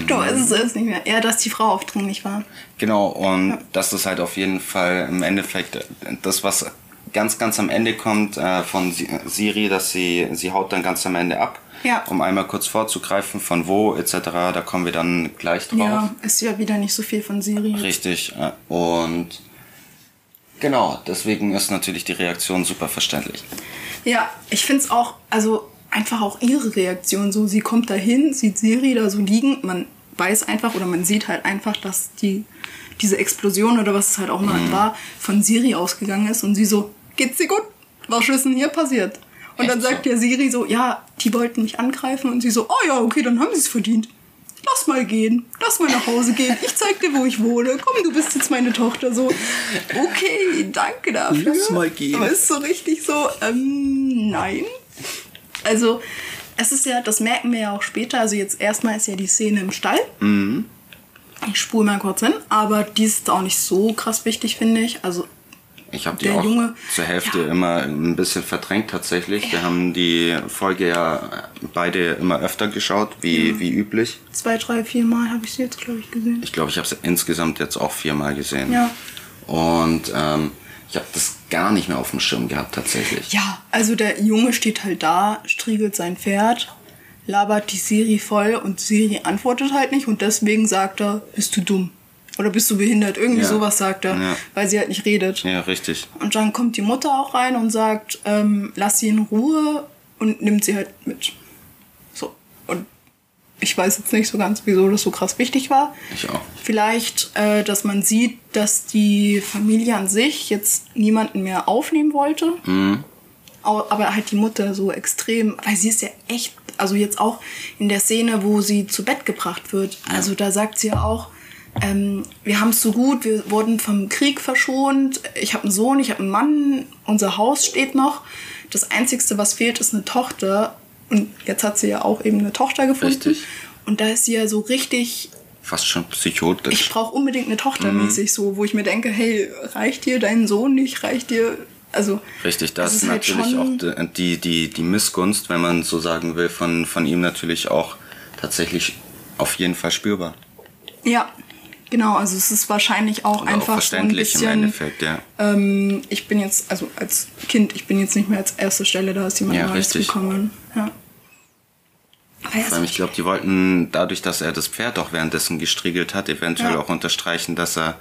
Du 0.08 0.16
weißt 0.18 0.52
es 0.52 0.76
nicht 0.76 0.86
mehr. 0.88 1.02
Ja, 1.06 1.20
dass 1.22 1.38
die 1.38 1.50
Frau 1.52 1.66
aufdringlich 1.66 2.26
war. 2.26 2.44
Genau, 2.78 3.08
und 3.08 3.60
das 3.74 3.94
ist 3.94 4.06
halt 4.08 4.20
auf 4.20 4.36
jeden 4.38 4.60
Fall 4.60 5.08
im 5.10 5.22
Endeffekt 5.22 5.86
das, 6.24 6.44
was 6.44 6.66
ganz, 7.17 7.39
ganz 7.39 7.59
am 7.59 7.69
Ende 7.69 7.95
kommt 7.97 8.38
äh, 8.38 8.62
von 8.63 8.91
Si- 8.91 9.09
Siri, 9.25 9.69
dass 9.69 9.89
sie, 9.91 10.27
sie 10.33 10.51
haut 10.51 10.71
dann 10.71 10.83
ganz 10.83 11.03
am 11.07 11.15
Ende 11.15 11.39
ab. 11.41 11.57
Ja. 11.83 12.03
Um 12.07 12.21
einmal 12.21 12.45
kurz 12.45 12.67
vorzugreifen, 12.67 13.39
von 13.39 13.65
wo 13.65 13.95
etc., 13.95 14.13
da 14.57 14.62
kommen 14.63 14.86
wir 14.86 14.91
dann 14.91 15.31
gleich 15.39 15.67
drauf. 15.67 15.79
Ja, 15.79 16.15
ist 16.21 16.41
ja 16.41 16.57
wieder 16.59 16.77
nicht 16.77 16.93
so 16.93 17.01
viel 17.01 17.24
von 17.24 17.41
Siri. 17.41 17.74
Richtig. 17.75 18.33
äh, 18.39 18.51
Und 18.71 19.29
genau, 20.59 21.00
deswegen 21.07 21.53
ist 21.55 21.71
natürlich 21.71 22.03
die 22.03 22.13
Reaktion 22.13 22.65
super 22.65 22.88
verständlich. 22.88 23.43
Ja, 24.05 24.29
ich 24.51 24.63
finde 24.65 24.83
es 24.83 24.91
auch, 24.91 25.15
also 25.31 25.67
einfach 25.89 26.21
auch 26.21 26.39
ihre 26.41 26.75
Reaktion 26.75 27.31
so. 27.31 27.47
Sie 27.47 27.62
kommt 27.62 27.89
dahin, 27.89 28.33
sieht 28.33 28.57
Siri 28.59 28.93
da 28.93 29.09
so 29.09 29.19
liegen, 29.19 29.57
man 29.63 29.86
weiß 30.17 30.47
einfach 30.47 30.75
oder 30.75 30.86
man 30.86 31.03
sieht 31.03 31.27
halt 31.27 31.45
einfach, 31.45 31.77
dass 31.77 32.09
die 32.21 32.43
diese 33.01 33.17
Explosion 33.19 33.77
oder 33.79 33.93
was 33.93 34.12
es 34.12 34.17
halt 34.17 34.31
auch 34.31 34.41
mal 34.41 34.71
war, 34.71 34.95
von 35.19 35.43
Siri 35.43 35.75
ausgegangen 35.75 36.27
ist 36.29 36.43
und 36.43 36.55
sie 36.55 36.65
so, 36.65 36.89
geht's 37.17 37.38
dir 37.38 37.47
gut? 37.47 37.63
Was 38.07 38.29
ist 38.29 38.45
denn 38.45 38.53
hier 38.53 38.69
passiert? 38.69 39.19
Und 39.57 39.65
Echt 39.65 39.71
dann 39.74 39.81
sagt 39.81 40.03
so? 40.03 40.09
der 40.09 40.17
Siri 40.17 40.50
so, 40.50 40.65
ja, 40.65 41.03
die 41.19 41.33
wollten 41.33 41.63
mich 41.63 41.79
angreifen 41.79 42.31
und 42.31 42.41
sie 42.41 42.51
so, 42.51 42.67
oh 42.69 42.88
ja, 42.88 43.01
okay, 43.01 43.21
dann 43.21 43.39
haben 43.39 43.50
sie 43.53 43.59
es 43.59 43.67
verdient. 43.67 44.07
Lass 44.65 44.88
mal 44.88 45.05
gehen, 45.05 45.45
lass 45.62 45.79
mal 45.79 45.89
nach 45.89 46.07
Hause 46.07 46.33
gehen. 46.33 46.57
Ich 46.62 46.75
zeig 46.75 47.00
dir, 47.00 47.13
wo 47.13 47.25
ich 47.25 47.41
wohne. 47.41 47.77
Komm, 47.81 48.03
du 48.03 48.12
bist 48.12 48.36
jetzt 48.36 48.51
meine 48.51 48.74
Tochter. 48.74 49.13
So, 49.13 49.27
okay, 49.27 50.69
danke 50.71 51.13
dafür. 51.13 51.53
Lass 51.55 51.69
mal 51.69 51.89
gehen. 51.89 52.15
Aber 52.15 52.29
ist 52.29 52.47
so 52.47 52.55
richtig 52.55 53.03
so, 53.03 53.29
ähm, 53.41 54.29
nein. 54.29 54.65
Also, 55.63 56.01
es 56.57 56.71
ist 56.71 56.86
ja, 56.86 57.01
das 57.01 57.19
merken 57.19 57.51
wir 57.51 57.59
ja 57.59 57.75
auch 57.75 57.81
später. 57.81 58.19
Also, 58.19 58.36
jetzt 58.36 58.59
erstmal 58.59 58.97
ist 58.97 59.07
ja 59.07 59.15
die 59.15 59.27
Szene 59.27 59.62
im 59.62 59.71
Stall. 59.71 60.00
Mhm. 60.19 60.65
Ich 61.50 61.59
spule 61.59 61.86
mal 61.86 62.00
kurz 62.00 62.19
hin, 62.21 62.33
aber 62.50 62.83
die 62.83 63.05
ist 63.05 63.29
auch 63.29 63.41
nicht 63.41 63.59
so 63.59 63.93
krass 63.93 64.25
wichtig, 64.25 64.57
finde 64.57 64.81
ich. 64.81 65.03
Also, 65.03 65.27
Ich 65.91 66.06
habe 66.06 66.17
die 66.17 66.25
Der 66.25 66.36
auch 66.36 66.44
Junge- 66.44 66.75
zur 66.94 67.06
Hälfte 67.06 67.39
ja. 67.44 67.48
immer 67.48 67.77
ein 67.84 68.15
bisschen 68.15 68.44
verdrängt 68.44 68.89
tatsächlich. 68.89 69.51
Wir 69.51 69.62
haben 69.63 69.94
die 69.94 70.38
Folge 70.48 70.89
ja 70.89 71.48
beide 71.74 72.12
immer 72.13 72.39
öfter 72.39 72.67
geschaut, 72.67 73.12
wie, 73.22 73.58
wie 73.60 73.72
üblich. 73.72 74.20
zwei, 74.32 74.58
drei, 74.58 74.84
vier 74.84 75.06
Mal 75.06 75.29
habe 75.29 75.46
ich 75.46 75.53
sie 75.53 75.62
jetzt, 75.63 75.79
glaube 75.79 76.00
ich, 76.00 76.12
gesehen. 76.12 76.41
Ich 76.44 76.51
glaube, 76.51 76.70
ich 76.70 76.77
habe 76.77 76.86
es 76.88 76.96
insgesamt 77.03 77.60
jetzt 77.60 77.77
auch 77.77 77.91
viermal 77.91 78.36
gesehen. 78.36 78.72
Ja. 78.72 78.89
Und 79.48 80.12
ähm, 80.13 80.51
ich 80.89 80.96
habe 80.98 81.06
das 81.13 81.36
gar 81.50 81.72
nicht 81.72 81.88
mehr 81.88 81.98
auf 81.98 82.12
dem 82.12 82.20
Schirm 82.20 82.48
gehabt 82.50 82.75
tatsächlich. 82.75 83.32
Ja, 83.32 83.62
also 83.72 83.96
der 83.96 84.22
Junge 84.22 84.51
steht 84.53 84.84
halt 84.84 85.03
da, 85.03 85.41
striegelt 85.46 85.96
sein 85.96 86.17
Pferd, 86.17 86.74
labert 87.27 87.72
die 87.72 87.77
Siri 87.77 88.20
voll 88.20 88.56
und 88.56 88.79
Siri 88.82 89.22
antwortet 89.24 89.72
halt 89.74 89.91
nicht 89.94 90.08
und 90.08 90.22
deswegen 90.22 90.67
sagt 90.67 91.00
er, 91.01 91.22
bist 91.36 91.56
du 91.56 91.62
dumm? 91.62 91.91
Oder 92.38 92.50
bist 92.51 92.70
du 92.70 92.77
behindert? 92.77 93.17
Irgendwie 93.17 93.41
Ja. 93.41 93.48
sowas 93.48 93.77
sagt 93.77 94.06
er, 94.06 94.15
Ja. 94.15 94.38
weil 94.53 94.67
sie 94.67 94.77
halt 94.79 94.89
nicht 94.89 95.06
redet. 95.06 95.44
Ja, 95.44 95.62
richtig. 95.62 96.08
Und 96.20 96.36
dann 96.36 96.53
kommt 96.53 96.77
die 96.77 96.82
Mutter 96.82 97.10
auch 97.20 97.34
rein 97.34 97.56
und 97.56 97.70
sagt, 97.72 98.20
ähm, 98.25 98.72
lass 98.75 99.00
sie 99.00 99.08
in 99.10 99.20
Ruhe 99.20 99.88
und 100.20 100.41
nimmt 100.41 100.63
sie 100.65 100.75
halt 100.75 100.89
mit. 101.08 101.34
So. 102.13 102.36
Und 102.67 102.86
ich 103.60 103.75
weiß 103.75 103.98
jetzt 103.98 104.13
nicht 104.13 104.29
so 104.29 104.38
ganz, 104.38 104.62
wieso 104.65 104.88
das 104.89 105.01
so 105.01 105.10
krass 105.10 105.39
wichtig 105.39 105.70
war. 105.72 105.96
Ich 106.13 106.29
auch. 106.29 106.41
Vielleicht, 106.62 107.32
äh, 107.34 107.63
dass 107.63 107.84
man 107.84 108.03
sieht, 108.03 108.38
dass 108.53 108.86
die 108.86 109.41
Familie 109.41 109.96
an 109.96 110.08
sich 110.08 110.50
jetzt 110.51 110.96
niemanden 110.96 111.41
mehr 111.41 111.67
aufnehmen 111.67 112.13
wollte. 112.13 112.53
Au- 113.63 113.89
Aber 113.89 114.13
halt 114.15 114.29
die 114.32 114.36
Mutter 114.36 114.74
so 114.75 114.91
extrem, 114.91 115.58
weil 115.65 115.75
sie 115.75 115.89
ist 115.89 116.01
ja 116.03 116.10
echt, 116.27 116.53
also 116.77 116.94
jetzt 116.96 117.20
auch 117.20 117.39
in 117.79 117.89
der 117.89 118.00
Szene, 118.00 118.44
wo 118.44 118.62
sie 118.62 118.86
zu 118.88 119.03
Bett 119.03 119.25
gebracht 119.25 119.74
wird. 119.74 119.98
Also 120.08 120.36
da 120.36 120.51
sagt 120.51 120.77
sie 120.77 120.88
ja 120.89 121.03
auch, 121.03 121.29
ähm, 121.81 122.24
wir 122.43 122.60
haben 122.60 122.69
es 122.69 122.81
so 122.81 122.91
gut, 122.91 123.24
wir 123.25 123.50
wurden 123.51 123.79
vom 123.79 124.10
Krieg 124.10 124.39
verschont, 124.41 125.22
ich 125.39 125.53
habe 125.53 125.63
einen 125.63 125.72
Sohn, 125.72 126.00
ich 126.00 126.10
habe 126.10 126.19
einen 126.22 126.29
Mann, 126.29 126.86
unser 127.05 127.38
Haus 127.38 127.65
steht 127.65 127.96
noch. 127.96 128.22
Das 128.72 128.91
Einzigste, 128.91 129.38
was 129.38 129.53
fehlt, 129.53 129.79
ist 129.79 129.93
eine 129.93 130.03
Tochter. 130.05 130.77
Und 131.10 131.29
jetzt 131.46 131.63
hat 131.63 131.77
sie 131.77 131.88
ja 131.88 132.03
auch 132.03 132.24
eben 132.25 132.39
eine 132.39 132.51
Tochter 132.51 132.86
gefunden. 132.88 133.13
Richtig. 133.15 133.43
Und 133.86 134.01
da 134.01 134.10
ist 134.10 134.25
sie 134.25 134.34
ja 134.34 134.48
so 134.48 134.60
richtig 134.60 135.29
Fast 135.62 135.88
schon 135.88 136.05
psychotisch. 136.05 136.74
ich 136.81 136.89
brauche 136.89 137.13
unbedingt 137.13 137.48
eine 137.48 137.57
Tochter 137.57 137.91
mäßig 137.91 138.31
so, 138.34 138.55
wo 138.55 138.63
ich 138.63 138.74
mir 138.74 138.84
denke, 138.84 139.10
hey, 139.10 139.50
reicht 139.74 140.05
dir 140.05 140.17
dein 140.19 140.48
Sohn 140.48 140.74
nicht, 140.75 141.03
reicht 141.03 141.29
dir, 141.29 141.57
also 141.91 142.22
Richtig, 142.46 142.74
das 142.74 142.93
es 142.93 143.03
ist 143.03 143.10
halt 143.10 143.27
natürlich 143.27 143.51
schon- 143.51 143.81
auch 144.07 144.13
die, 144.15 144.38
die, 144.38 144.69
die 144.69 144.81
Missgunst, 144.81 145.50
wenn 145.50 145.60
man 145.60 145.84
so 145.84 146.00
sagen 146.00 146.36
will, 146.38 146.48
von, 146.48 146.86
von 146.86 147.05
ihm 147.05 147.19
natürlich 147.19 147.69
auch 147.69 147.98
tatsächlich 148.39 148.96
auf 149.38 149.55
jeden 149.55 149.75
Fall 149.75 149.91
spürbar. 149.91 150.36
ja, 151.03 151.29
genau, 151.89 152.15
also 152.15 152.36
es 152.38 152.51
ist 152.51 152.70
wahrscheinlich 152.70 153.25
auch 153.25 153.41
Oder 153.41 153.51
auch 153.51 153.53
einfach 153.56 153.65
so 153.67 153.72
ein 153.74 153.77
verständlich 153.79 154.34
bisschen, 154.34 154.44
im 154.53 154.63
Endeffekt, 154.63 155.01
ja. 155.01 155.20
Ähm, 155.39 156.01
ich 156.10 156.27
bin 156.27 156.39
jetzt, 156.39 156.70
also 156.72 156.89
als 156.96 157.27
Kind, 157.48 157.75
ich 157.75 157.86
bin 157.88 158.00
jetzt 158.00 158.15
nicht 158.15 158.29
mehr 158.29 158.39
als 158.39 158.51
erste 158.51 158.86
Stelle, 158.86 159.13
da 159.13 159.27
ist 159.27 159.39
jemand 159.39 159.58
Ja, 159.60 159.67
Neues 159.67 159.88
richtig. 159.94 160.08
gekommen. 160.08 160.51
Ja. 160.75 160.91
Aber 162.44 162.53
Vor 162.62 162.74
allem, 162.77 162.84
ich 162.86 162.96
glaube, 162.96 163.13
die 163.15 163.25
wollten 163.25 163.91
dadurch, 163.91 164.22
dass 164.22 164.41
er 164.41 164.51
das 164.51 164.67
Pferd 164.67 165.00
auch 165.00 165.12
währenddessen 165.12 165.60
gestriegelt 165.60 166.13
hat, 166.13 166.29
eventuell 166.29 166.74
Ja. 166.74 166.79
auch 166.79 166.89
unterstreichen, 166.89 167.56
dass 167.56 167.77
er 167.77 167.98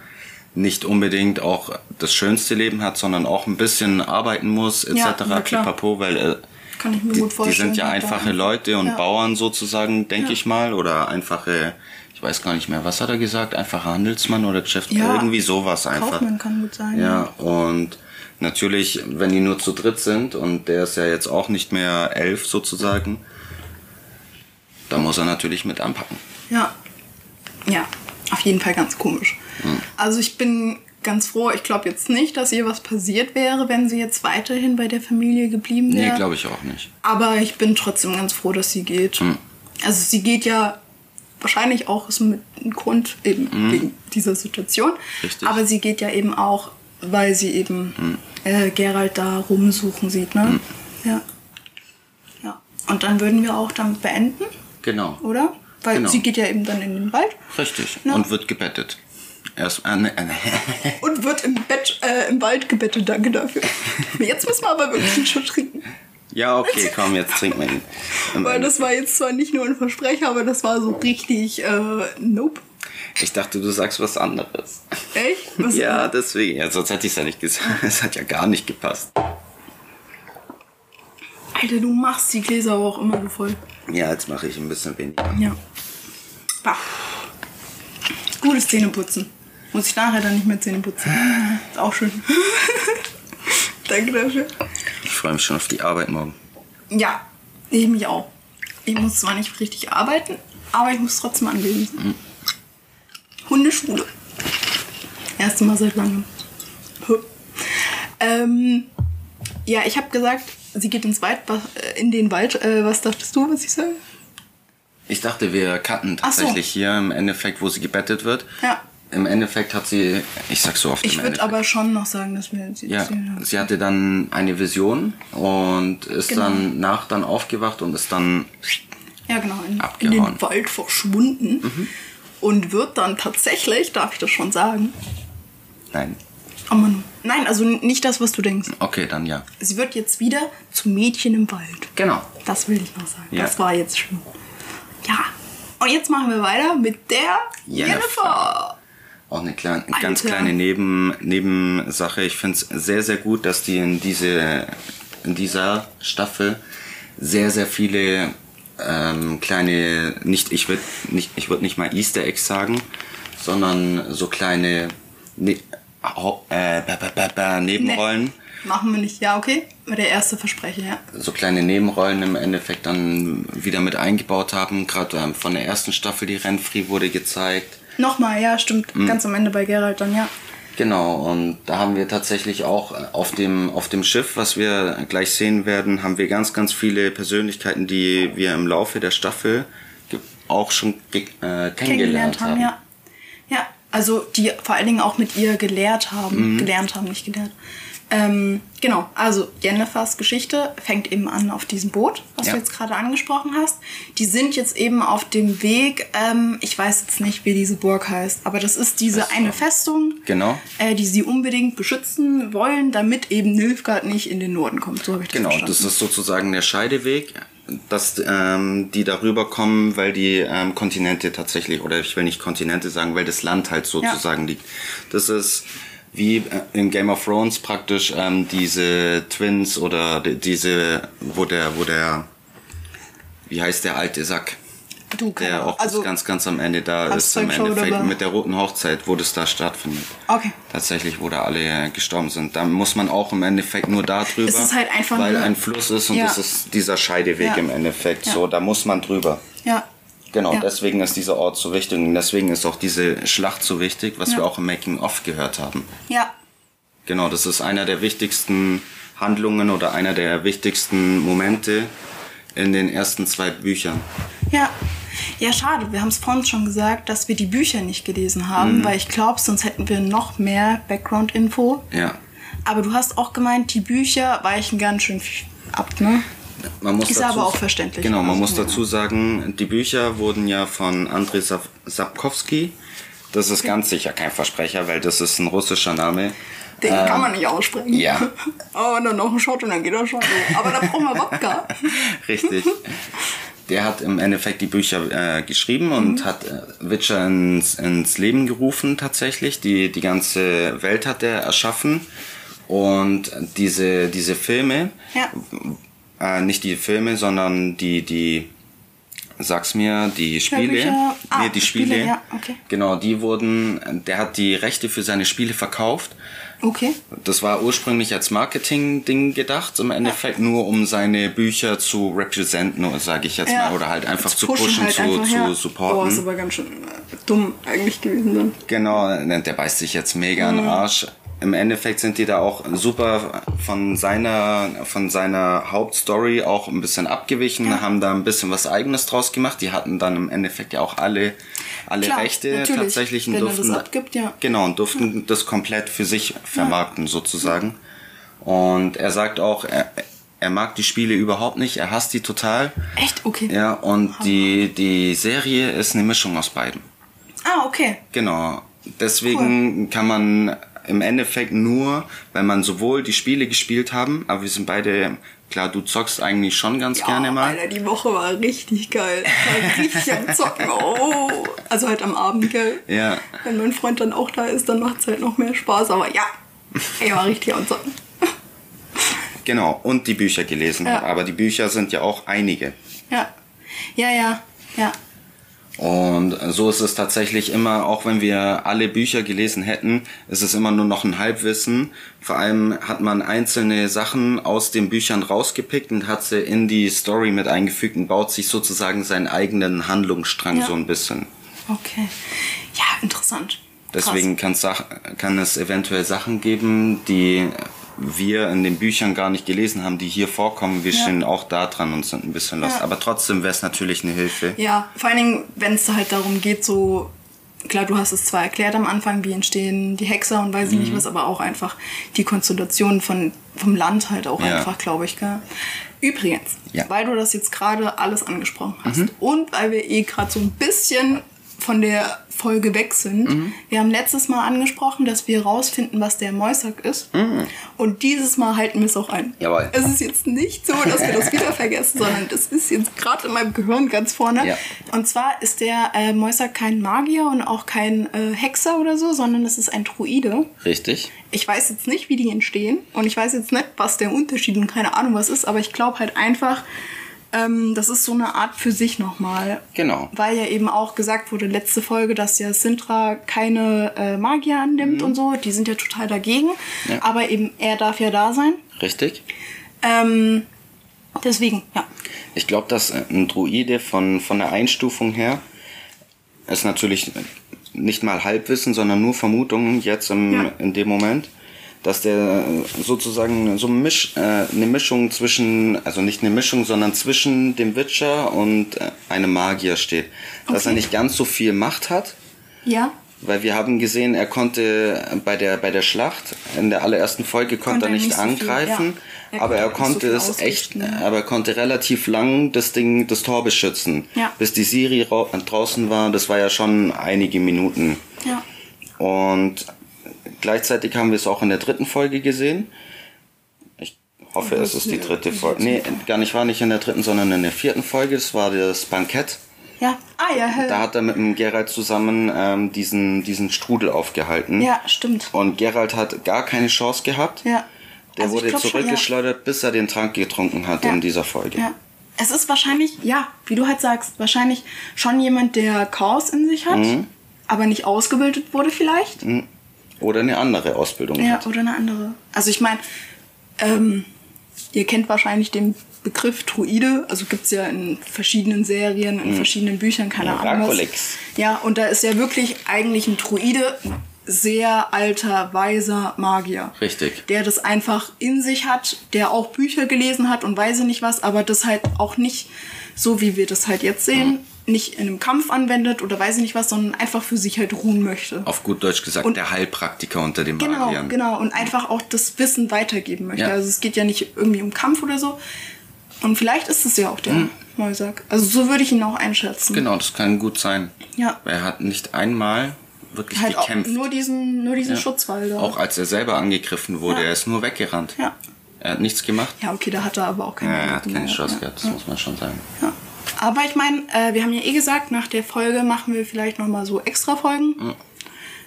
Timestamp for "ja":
5.29-5.41, 7.77-7.89, 8.87-8.97, 10.29-10.33, 14.91-15.17, 16.99-17.25, 20.97-21.05, 26.49-26.75, 27.69-27.85, 40.47-40.79, 46.01-46.11, 51.05-51.21, 52.43-52.61, 56.37-56.49, 58.03-58.15, 66.37-66.59, 75.75-76.09, 76.59-76.71, 77.17-77.25, 78.17-78.23, 83.91-84.11, 85.39-85.57, 96.89-97.21, 109.65-109.81, 118.63-118.81, 122.89-123.05, 129.29-129.39, 139.25-139.43, 143.31-143.43, 145.09-145.19, 169.21-169.39, 170.83-170.99, 178.41-178.59, 180.15-180.29, 192.61-192.79, 193.49-193.67, 202.47-202.53, 246.17-246.25, 247.49-247.55, 248.27-248.33, 249.65-249.85, 250.53-250.61, 254.33-254.37, 256.09-256.31, 264.53-264.69, 265.39-265.55, 271.93-272.15, 278.57-278.65, 280.49-280.67, 288.01-288.21, 305.15-305.29, 312.07-312.23, 323.53-323.69, 325.35-325.55, 337.67-337.81, 340.73-340.81, 344.15-344.33, 353.53-353.73, 372.87-373.19, 376.15-376.25, 380.87-381.03, 381.93-382.01, 383.11-383.33, 383.95-384.11, 384.11-384.43, 384.77-384.93, 400.61-400.67, 402.75-402.85, 410.93-411.03, 412.79-412.83, 414.57-414.89, 424.41-424.59, 444.47-444.59, 460.37-460.47, 462.39-462.53, 465.69-465.75, 466.93-466.99, 468.01-468.11, 471.75-471.85, 480.33-480.53, 492.65-492.93, 499.33-499.39, 504.15-504.33, 506.39-506.51, 508.25-508.43, 519.81-519.99, 520.39-520.49, 524.63-524.81, 527.45-527.65, 530.85-530.93, 531.59-531.73, 533.03-533.27, 541.21-541.35, 547.51-547.65, 550.31-550.37, 551.37-551.57, 552.05-552.17, 573.43-573.49, 573.97-574.05, 576.97-577.11, 581.17-581.39, 584.97-585.01, 587.21-587.27, 588.19-588.35, 589.63-589.73, 590.73-590.79, 592.83-592.93, 594.53-594.63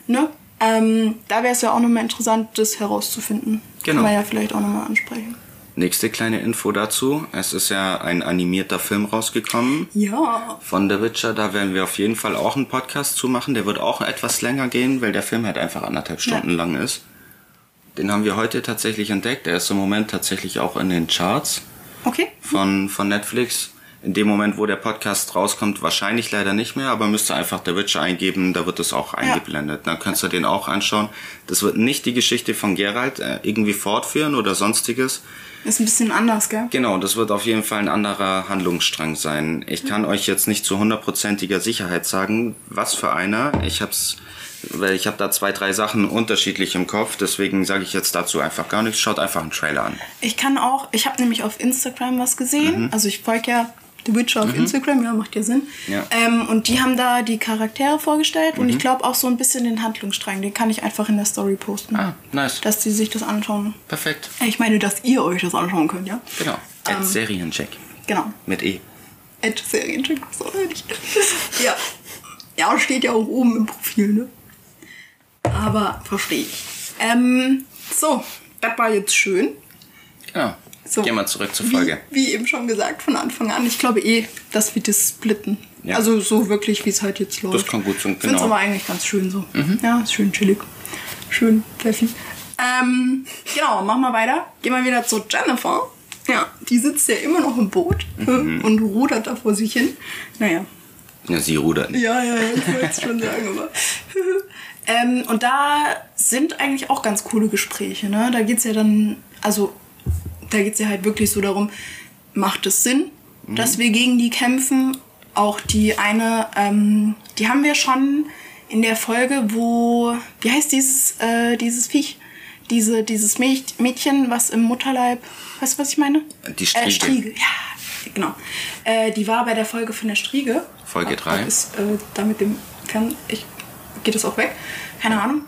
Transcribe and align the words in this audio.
Ne? 0.07 0.29
Ähm, 0.59 1.15
da 1.27 1.43
wäre 1.43 1.53
es 1.53 1.61
ja 1.61 1.71
auch 1.71 1.79
nochmal 1.79 2.03
interessant, 2.03 2.49
das 2.57 2.79
herauszufinden. 2.79 3.61
Genau. 3.83 3.97
Kann 3.97 4.03
man 4.03 4.13
ja 4.13 4.23
vielleicht 4.23 4.53
auch 4.53 4.59
nochmal 4.59 4.85
ansprechen. 4.87 5.35
Nächste 5.75 6.09
kleine 6.09 6.41
Info 6.41 6.73
dazu. 6.73 7.25
Es 7.31 7.53
ist 7.53 7.69
ja 7.69 8.01
ein 8.01 8.21
animierter 8.21 8.79
Film 8.79 9.05
rausgekommen. 9.05 9.87
Ja. 9.93 10.59
Von 10.61 10.89
The 10.89 11.01
Witcher, 11.01 11.33
da 11.33 11.53
werden 11.53 11.73
wir 11.73 11.85
auf 11.85 11.97
jeden 11.97 12.17
Fall 12.17 12.35
auch 12.35 12.57
einen 12.57 12.65
Podcast 12.67 13.15
zu 13.15 13.29
machen. 13.29 13.53
Der 13.53 13.65
wird 13.65 13.79
auch 13.79 14.01
etwas 14.01 14.41
länger 14.41 14.67
gehen, 14.67 15.01
weil 15.01 15.13
der 15.13 15.23
Film 15.23 15.45
halt 15.45 15.57
einfach 15.57 15.83
anderthalb 15.83 16.19
Stunden 16.19 16.49
Ja. 16.49 16.55
lang 16.57 16.75
ist. 16.75 17.03
Den 17.97 18.11
haben 18.11 18.25
wir 18.25 18.35
heute 18.35 18.61
tatsächlich 18.61 19.09
entdeckt. 19.11 19.45
Der 19.45 19.55
ist 19.57 19.69
im 19.71 19.77
Moment 19.77 20.11
tatsächlich 20.11 20.59
auch 20.59 20.75
in 20.75 20.89
den 20.89 21.07
Charts 21.07 21.61
Okay. 22.03 22.27
von, 22.41 22.89
von 22.89 23.07
Netflix. 23.07 23.71
In 24.01 24.13
dem 24.13 24.27
Moment, 24.27 24.57
wo 24.57 24.65
der 24.65 24.77
Podcast 24.77 25.35
rauskommt, 25.35 25.81
wahrscheinlich 25.81 26.31
leider 26.31 26.53
nicht 26.53 26.77
mehr, 26.77 26.87
aber 26.87 27.07
müsst 27.07 27.29
ihr 27.29 27.35
einfach 27.35 27.61
The 27.65 27.75
Witcher 27.75 28.01
eingeben, 28.01 28.53
da 28.53 28.65
wird 28.65 28.79
es 28.79 28.93
auch 28.93 29.13
eingeblendet. 29.13 29.81
Dann 29.85 29.99
kannst 29.99 30.23
du 30.23 30.29
den 30.29 30.45
auch 30.45 30.69
anschauen. 30.69 31.09
Das 31.47 31.63
wird 31.63 31.75
nicht 31.75 32.05
die 32.05 32.13
Geschichte 32.13 32.53
von 32.53 32.75
Geralt 32.75 33.19
äh, 33.19 33.39
irgendwie 33.43 33.73
fortführen 33.73 34.35
oder 34.35 34.55
sonstiges. 34.55 35.21
Ist 35.65 35.81
ein 35.81 35.85
bisschen 35.85 36.11
anders, 36.11 36.47
gell? 36.47 36.67
Genau, 36.71 36.97
das 36.97 37.17
wird 37.17 37.31
auf 37.31 37.45
jeden 37.45 37.63
Fall 37.63 37.79
ein 37.79 37.89
anderer 37.89 38.47
Handlungsstrang 38.47 39.15
sein. 39.15 39.65
Ich 39.67 39.85
kann 39.85 40.05
euch 40.05 40.25
jetzt 40.25 40.47
nicht 40.47 40.63
zu 40.63 40.79
hundertprozentiger 40.79 41.59
Sicherheit 41.59 42.05
sagen, 42.05 42.55
was 42.67 42.93
für 42.93 43.11
einer. 43.11 43.51
Ich 43.65 43.81
hab's, 43.81 44.15
weil 44.69 44.93
ich 44.93 45.05
habe 45.07 45.17
da 45.17 45.29
zwei, 45.31 45.51
drei 45.51 45.73
Sachen 45.73 46.07
unterschiedlich 46.07 46.75
im 46.75 46.87
Kopf, 46.87 47.17
deswegen 47.17 47.65
sage 47.65 47.83
ich 47.83 47.91
jetzt 47.91 48.15
dazu 48.15 48.39
einfach 48.39 48.69
gar 48.69 48.83
nichts. 48.83 48.99
Schaut 48.99 49.19
einfach 49.19 49.41
einen 49.41 49.51
Trailer 49.51 49.83
an. 49.83 49.99
Ich 50.21 50.37
kann 50.37 50.57
auch, 50.57 50.87
ich 50.93 51.05
habe 51.05 51.21
nämlich 51.21 51.43
auf 51.43 51.59
Instagram 51.59 52.19
was 52.19 52.37
gesehen. 52.37 52.83
Mhm. 52.83 52.89
Also 52.93 53.09
ich 53.09 53.19
folge 53.19 53.51
ja 53.51 53.73
The 54.09 54.15
Witcher 54.15 54.43
auf 54.43 54.55
Instagram, 54.55 55.03
ja, 55.03 55.13
macht 55.13 55.35
ja 55.35 55.43
Sinn. 55.43 55.63
Ja. 55.87 56.05
Ähm, 56.11 56.47
und 56.47 56.67
die 56.67 56.79
haben 56.81 56.97
da 56.97 57.21
die 57.21 57.37
Charaktere 57.37 57.99
vorgestellt 57.99 58.57
und 58.57 58.65
Mhm. 58.65 58.69
ich 58.71 58.79
glaube 58.79 59.03
auch 59.03 59.15
so 59.15 59.27
ein 59.27 59.37
bisschen 59.37 59.63
den 59.65 59.83
Handlungsstrang. 59.83 60.41
Den 60.41 60.53
kann 60.53 60.69
ich 60.69 60.83
einfach 60.83 61.09
in 61.09 61.17
der 61.17 61.25
Story 61.25 61.55
posten. 61.55 61.95
Ah, 61.95 62.15
nice. 62.31 62.61
Dass 62.61 62.79
die 62.79 62.91
sich 62.91 63.09
das 63.09 63.23
anschauen. 63.23 63.73
Perfekt. 63.87 64.29
Ich 64.45 64.59
meine, 64.59 64.79
dass 64.79 65.03
ihr 65.03 65.23
euch 65.23 65.41
das 65.41 65.53
anschauen 65.55 65.87
könnt, 65.87 66.07
ja? 66.07 66.19
Genau. 66.39 66.57
Ähm. 66.87 66.97
Als 66.97 67.13
Seriencheck. 67.13 67.69
Genau. 68.07 68.25
Mit 68.45 68.63
E. 68.63 68.79
Ed 69.41 69.63
Seriencheck, 69.69 70.19
soll 70.31 70.51
ich? 70.71 70.83
ja. 71.63 71.75
Ja, 72.57 72.77
steht 72.77 73.03
ja 73.05 73.11
auch 73.13 73.25
oben 73.27 73.55
im 73.57 73.65
Profil, 73.65 74.07
ne? 74.13 74.27
Aber 75.43 76.01
verstehe 76.03 76.41
ich. 76.41 76.63
Ähm, 76.99 77.65
so, 77.95 78.23
das 78.61 78.77
war 78.77 78.91
jetzt 78.93 79.15
schön. 79.15 79.49
Genau. 80.33 80.53
So. 80.89 81.03
Gehen 81.03 81.13
wir 81.15 81.25
zurück 81.27 81.53
zur 81.55 81.67
Folge. 81.67 81.99
Wie, 82.09 82.25
wie 82.27 82.33
eben 82.33 82.47
schon 82.47 82.67
gesagt 82.67 83.03
von 83.03 83.15
Anfang 83.15 83.51
an. 83.51 83.65
Ich 83.65 83.77
glaube 83.77 83.99
eh, 83.99 84.25
dass 84.51 84.73
wir 84.73 84.81
das 84.81 85.09
splitten. 85.09 85.57
Ja. 85.83 85.95
Also 85.97 86.19
so 86.19 86.49
wirklich, 86.49 86.83
wie 86.85 86.89
es 86.89 87.01
halt 87.03 87.19
jetzt 87.19 87.41
läuft. 87.43 87.67
kann 87.67 87.83
gut 87.83 87.99
sein, 88.01 88.13
Ich 88.13 88.19
finde 88.21 88.35
es 88.35 88.41
genau. 88.41 88.53
aber 88.53 88.55
eigentlich 88.55 88.85
ganz 88.87 89.05
schön 89.05 89.29
so. 89.29 89.45
Ja, 89.83 89.99
ist 90.01 90.13
schön 90.13 90.31
chillig. 90.31 90.57
Schön 91.29 91.63
pfeffig. 91.77 92.09
Ähm, 92.57 93.25
genau, 93.55 93.83
machen 93.83 94.01
wir 94.01 94.11
weiter. 94.11 94.47
Gehen 94.61 94.73
wir 94.73 94.83
wieder 94.83 95.05
zu 95.05 95.23
Jennifer. 95.29 95.83
Ja, 96.27 96.47
die 96.67 96.77
sitzt 96.79 97.07
ja 97.07 97.15
immer 97.15 97.39
noch 97.39 97.57
im 97.57 97.69
Boot 97.69 98.05
Mhm. 98.17 98.61
und 98.63 98.79
rudert 98.81 99.27
da 99.27 99.35
vor 99.35 99.53
sich 99.55 99.73
hin. 99.73 99.95
Naja, 100.39 100.65
Ja, 101.27 101.39
sie 101.39 101.55
rudert 101.55 101.91
nicht. 101.91 102.01
ja, 102.03 102.21
ja, 102.23 102.35
ja, 102.35 102.41
ich 102.55 102.67
wollte 102.67 102.85
es 102.87 103.01
schon 103.01 103.19
sagen, 103.19 103.47
aber. 103.55 103.69
ähm, 104.87 105.23
und 105.27 105.43
da 105.43 105.85
sind 106.15 106.59
eigentlich 106.59 106.89
auch 106.89 107.01
ganz 107.01 107.23
coole 107.23 107.47
Gespräche, 107.47 108.09
ne? 108.09 108.29
Da 108.33 108.41
geht's 108.41 108.63
ja 108.63 108.73
dann, 108.73 109.17
also, 109.41 109.73
da 110.49 110.61
geht's 110.63 110.79
ja 110.79 110.87
halt 110.87 111.03
wirklich 111.03 111.31
so 111.31 111.41
darum, 111.41 111.69
macht 112.33 112.65
es 112.65 112.83
Sinn, 112.83 113.11
dass 113.47 113.77
wir 113.77 113.89
gegen 113.89 114.17
die 114.17 114.29
kämpfen? 114.29 114.97
Auch 115.35 115.61
die 115.61 115.97
eine, 115.97 116.47
ähm, 116.55 117.15
die 117.37 117.47
haben 117.47 117.63
wir 117.63 117.75
schon 117.75 118.25
in 118.67 118.81
der 118.81 118.95
Folge, 118.95 119.43
wo, 119.53 120.13
wie 120.41 120.51
heißt 120.51 120.71
dieses, 120.71 121.15
äh, 121.19 121.55
dieses 121.57 121.87
Viech? 121.87 122.17
Diese, 122.69 123.03
dieses 123.03 123.39
Mäd- 123.39 123.73
Mädchen, 123.79 124.29
was 124.29 124.51
im 124.51 124.61
Mutterleib, 124.61 125.23
weißt 125.59 125.73
du, 125.73 125.81
was 125.81 125.91
ich 125.91 125.97
meine? 125.97 126.21
Die 126.59 126.67
Striege. 126.67 126.85
Äh, 126.87 126.91
Striege, 126.91 127.29
ja, 127.31 128.11
genau. 128.13 128.35
Äh, 128.83 129.11
die 129.11 129.27
war 129.27 129.43
bei 129.45 129.55
der 129.55 129.65
Folge 129.65 129.91
von 129.91 130.07
der 130.07 130.15
Striege. 130.15 130.63
Folge 130.85 131.13
Ob- 131.13 131.17
drei. 131.17 131.41
ob 131.41 131.47
Ist 131.47 131.73
äh, 131.79 131.97
da 132.13 132.23
mit 132.23 132.39
dem 132.41 132.57
Fern... 132.85 133.15
Ich, 133.27 133.43
geht 134.03 134.13
das 134.13 134.23
auch 134.23 134.37
weg? 134.37 134.51
Keine 135.01 135.19
Ahnung. 135.19 135.41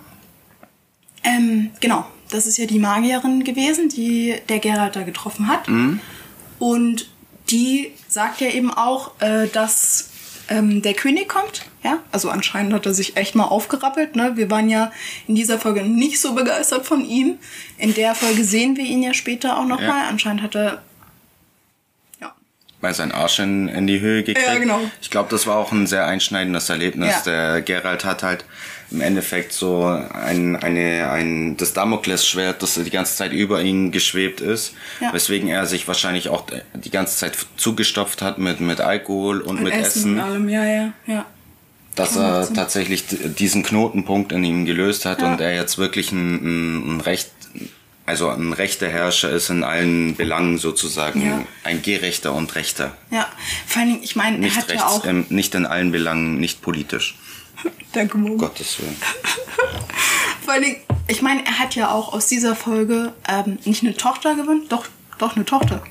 Ähm, 1.24 1.70
genau. 1.80 2.06
Das 2.32 2.48
ist 2.48 2.58
ja 2.58 2.66
die 2.66 2.80
Magierin 2.80 3.44
gewesen, 3.44 3.90
die 3.90 4.36
der 4.50 4.60
Geralt 4.60 4.96
da 4.96 5.04
getroffen 5.04 5.48
hat. 5.48 5.68
Mhm. 5.68 6.00
Und 6.60 7.10
die 7.50 7.92
sagt 8.08 8.42
ja 8.42 8.50
eben 8.50 8.72
auch, 8.74 9.12
äh, 9.20 9.48
dass 9.48 10.10
ähm, 10.50 10.82
der 10.82 10.94
König 10.94 11.28
kommt. 11.30 11.66
Ja, 11.84 12.00
also 12.12 12.30
anscheinend 12.30 12.74
hat 12.74 12.86
er 12.86 12.94
sich 12.94 13.18
echt 13.18 13.36
mal 13.36 13.46
aufgerappelt. 13.46 14.16
Ne? 14.16 14.34
Wir 14.36 14.50
waren 14.52 14.70
ja 14.70 14.92
in 15.28 15.36
dieser 15.36 15.58
Folge 15.58 15.84
nicht 15.84 16.20
so 16.22 16.34
begeistert 16.34 16.86
von 16.86 17.04
ihm. 17.04 17.38
In 17.78 17.94
der 17.94 18.14
Folge 18.16 18.44
sehen 18.44 18.76
wir 18.78 18.84
ihn 18.86 19.02
ja 19.02 19.14
später 19.14 19.58
auch 19.58 19.66
noch 19.66 19.82
Ja. 19.82 19.88
mal. 19.88 20.08
Anscheinend 20.08 20.44
hat 20.44 20.56
er 20.56 20.82
Mal 22.82 22.94
seinen 22.96 23.12
Arsch 23.12 23.40
in, 23.40 23.68
in 23.68 23.86
die 23.86 24.00
Höhe 24.00 24.24
gekriegt. 24.24 24.48
Ja, 24.48 24.58
genau. 24.58 24.80
Ich 25.02 25.10
glaube, 25.12 25.30
das 25.30 25.46
war 25.46 25.58
auch 25.58 25.72
ein 25.72 25.86
sehr 25.88 26.06
einschneidendes 26.08 26.70
Erlebnis. 26.70 27.10
Ja. 27.26 27.52
Der 27.54 27.62
Geralt 27.62 28.06
hat 28.06 28.24
halt 28.24 28.44
im 28.90 29.02
Endeffekt 29.02 29.54
so 29.54 29.86
ein, 29.86 30.56
eine, 30.56 31.10
ein, 31.12 31.56
das 31.58 31.74
Damoklesschwert, 31.74 32.62
das 32.64 32.74
die 32.74 32.90
ganze 32.90 33.16
Zeit 33.16 33.34
über 33.34 33.62
ihn 33.62 33.92
geschwebt 33.92 34.42
ist, 34.42 34.74
Ja. 35.00 35.14
weswegen 35.14 35.48
er 35.48 35.66
sich 35.68 35.88
wahrscheinlich 35.88 36.28
auch 36.30 36.46
die 36.74 36.90
ganze 36.90 37.16
Zeit 37.18 37.38
zugestopft 37.56 38.22
hat 38.22 38.38
mit, 38.40 38.60
mit 38.60 38.82
Alkohol 38.82 39.42
und 39.42 39.62
mit 39.62 39.74
Essen, 39.74 40.16
und 40.16 40.20
allem. 40.20 40.50
Ja, 40.50 40.66
ja, 40.66 40.94
ja. 41.06 41.26
dass 41.96 42.16
Kann 42.16 42.24
er 42.24 42.44
sein. 42.46 42.56
tatsächlich 42.56 43.06
diesen 43.38 43.64
Knotenpunkt 43.64 44.32
in 44.32 44.44
ihm 44.44 44.66
gelöst 44.66 45.06
hat 45.06 45.22
Ja. 45.22 45.32
und 45.32 45.40
er 45.40 45.54
jetzt 45.56 45.78
wirklich 45.78 46.12
ein, 46.12 46.36
ein, 46.36 46.98
ein 46.98 47.02
Recht, 47.02 47.30
also 48.12 48.30
ein 48.30 48.52
rechter 48.54 48.90
Herrscher 48.90 49.30
ist 49.30 49.50
in 49.50 49.64
allen 49.64 50.16
Belangen 50.18 50.58
sozusagen, 50.58 51.26
Ja. 51.26 51.42
ein 51.64 51.82
gerechter 51.82 52.34
und 52.34 52.54
rechter. 52.56 52.92
Ja, 53.10 53.26
vor 53.66 53.82
allen 53.82 53.92
Dingen, 53.92 54.04
ich 54.04 54.16
meine, 54.18 54.36
er 54.36 54.42
Nicht 54.42 54.58
hat 54.58 54.68
ja 54.70 54.76
rechts, 54.76 54.92
auch. 55.02 55.06
ähm, 55.06 55.26
nicht 55.30 55.56
in 55.56 55.66
allen 55.66 55.92
Belangen, 55.94 56.38
nicht 56.40 56.62
politisch. 56.62 57.16
Danke, 57.94 58.18
Mo. 58.18 58.36
Gottes 58.38 58.80
Willen. 58.80 58.98
Vor 60.44 60.54
allen 60.54 60.64
Dingen, 60.64 60.78
ich 61.08 61.22
meine, 61.22 61.46
er 61.46 61.60
hat 61.60 61.76
ja 61.76 61.92
auch 61.92 62.12
aus 62.14 62.28
dieser 62.28 62.56
Folge 62.56 63.14
ähm, 63.30 63.60
nicht 63.66 63.84
eine 63.84 63.96
Tochter 63.96 64.36
gewonnen, 64.36 64.64
doch, 64.70 64.88
doch 65.20 65.36
eine 65.36 65.46
Tochter. 65.46 65.82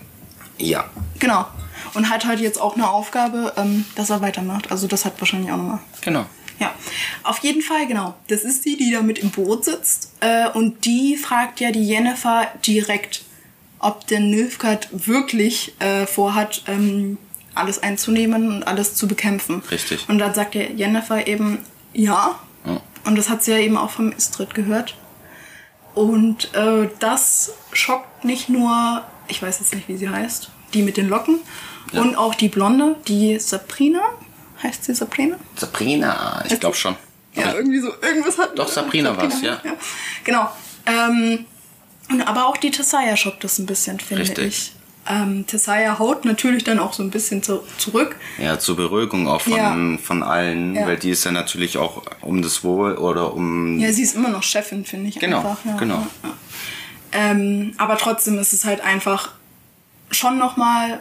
Ja, 0.59 0.85
Genau. 1.19 1.47
Und 1.95 2.09
hat 2.11 2.25
halt 2.25 2.39
jetzt 2.41 2.61
auch 2.61 2.75
eine 2.77 2.89
Aufgabe, 2.89 3.53
ähm, 3.57 3.85
dass 3.97 4.11
er 4.11 4.21
weitermacht. 4.21 4.71
Also 4.71 4.87
das 4.87 5.05
hat 5.05 5.19
wahrscheinlich 5.21 5.51
auch 5.51 5.57
nochmal. 5.57 5.79
genau. 6.03 6.27
Ja, 6.61 6.75
auf 7.23 7.39
jeden 7.39 7.63
Fall, 7.63 7.87
genau. 7.87 8.15
Das 8.29 8.43
ist 8.45 8.65
die, 8.67 8.77
die 8.77 8.93
da 8.93 9.01
mit 9.03 9.19
im 9.19 9.31
Boot 9.31 9.65
sitzt. 9.65 10.13
Äh, 10.21 10.49
und 10.51 10.85
die 10.85 11.17
fragt 11.17 11.59
ja 11.61 11.71
die 11.73 11.83
Jennifer 11.87 12.47
direkt, 12.67 13.23
ob 13.79 14.07
der 14.07 14.21
Nilfgaard 14.21 14.89
wirklich 14.93 15.75
äh, 15.81 16.07
vorhat, 16.07 16.63
ähm, 16.69 17.17
alles 17.55 17.83
einzunehmen 17.83 18.49
und 18.49 18.63
alles 18.65 18.95
zu 18.95 19.09
bekämpfen. 19.09 19.63
Richtig. 19.71 20.07
Und 20.09 20.19
dann 20.19 20.35
sagt 20.35 20.55
der 20.55 20.71
Jennifer 20.73 21.27
eben, 21.27 21.59
ja. 21.95 22.39
Ja. 22.67 22.81
Und 23.05 23.17
das 23.17 23.29
hat 23.31 23.43
sie 23.43 23.53
ja 23.53 23.59
eben 23.59 23.77
auch 23.79 23.91
vom 23.91 24.13
Istrid 24.13 24.55
gehört. 24.55 24.95
Und 25.95 26.55
äh, 26.55 26.89
das 27.01 27.53
schockt 27.73 28.25
nicht 28.25 28.49
nur, 28.51 29.03
ich 29.29 29.43
weiß 29.43 29.59
jetzt 29.61 29.75
nicht, 29.75 29.89
wie 29.89 29.97
sie 29.97 30.09
heißt, 30.09 30.51
die 30.75 30.83
mit 30.83 30.97
den 30.97 31.09
Locken 31.09 31.41
Ja. 31.93 32.03
und 32.03 32.17
auch 32.17 32.35
die 32.35 32.49
Blonde, 32.49 32.97
die 33.09 33.39
Sabrina. 33.39 34.03
Heißt 34.63 34.85
sie 34.85 34.95
Sabrina? 34.95 35.37
Sabrina, 35.57 36.45
ich 36.49 36.59
glaube 36.61 36.77
schon. 36.77 36.97
Ja, 37.35 37.55
irgendwie 37.55 37.81
so, 37.81 37.89
irgendwas 38.03 38.39
hat. 38.39 38.59
Doch, 38.59 38.69
Sabrina 38.69 39.17
war's, 39.17 39.41
ja. 39.41 39.61
Genau. 40.25 40.51
Ähm, 40.87 41.47
aber 42.27 42.47
auch 42.47 42.57
die 42.57 42.71
Tessaya 42.71 43.17
schockt 43.17 43.45
das 43.45 43.59
ein 43.59 43.67
bisschen, 43.67 44.01
finde 44.01 44.23
Richtig. 44.25 44.47
ich. 44.47 44.73
Ähm, 45.09 45.47
Tessaya 45.47 45.99
haut 45.99 46.25
natürlich 46.25 46.65
dann 46.65 46.79
auch 46.79 46.93
so 46.93 47.03
ein 47.03 47.11
bisschen 47.11 47.43
zu, 47.43 47.63
zurück. 47.79 48.17
Ja, 48.39 48.59
zur 48.59 48.77
Beruhigung 48.77 49.29
auch 49.29 49.41
von, 49.41 49.53
Ja. 49.57 49.99
von 50.03 50.23
allen, 50.23 50.75
Ja. 50.75 50.87
weil 50.87 50.99
die 50.99 51.11
ist 51.11 51.25
ja 51.25 51.31
natürlich 51.31 51.79
auch 51.79 52.03
um 52.21 52.43
das 52.43 52.63
Wohl 52.65 52.97
oder 52.97 53.33
um. 53.33 53.79
Ja, 53.79 53.93
sie 53.93 54.03
ist 54.03 54.15
immer 54.15 54.29
noch 54.29 54.43
Chefin, 54.43 54.85
finde 54.85 55.09
ich. 55.09 55.19
Genau, 55.19 55.39
einfach. 55.39 55.65
Ja, 55.65 55.77
genau. 55.79 56.07
Ja, 56.23 56.29
ja. 56.29 56.35
Ähm, 57.13 57.73
aber 57.79 57.97
trotzdem 57.97 58.39
ist 58.39 58.53
es 58.53 58.65
halt 58.65 58.83
einfach 58.83 59.33
schon 60.11 60.37
nochmal, 60.39 61.01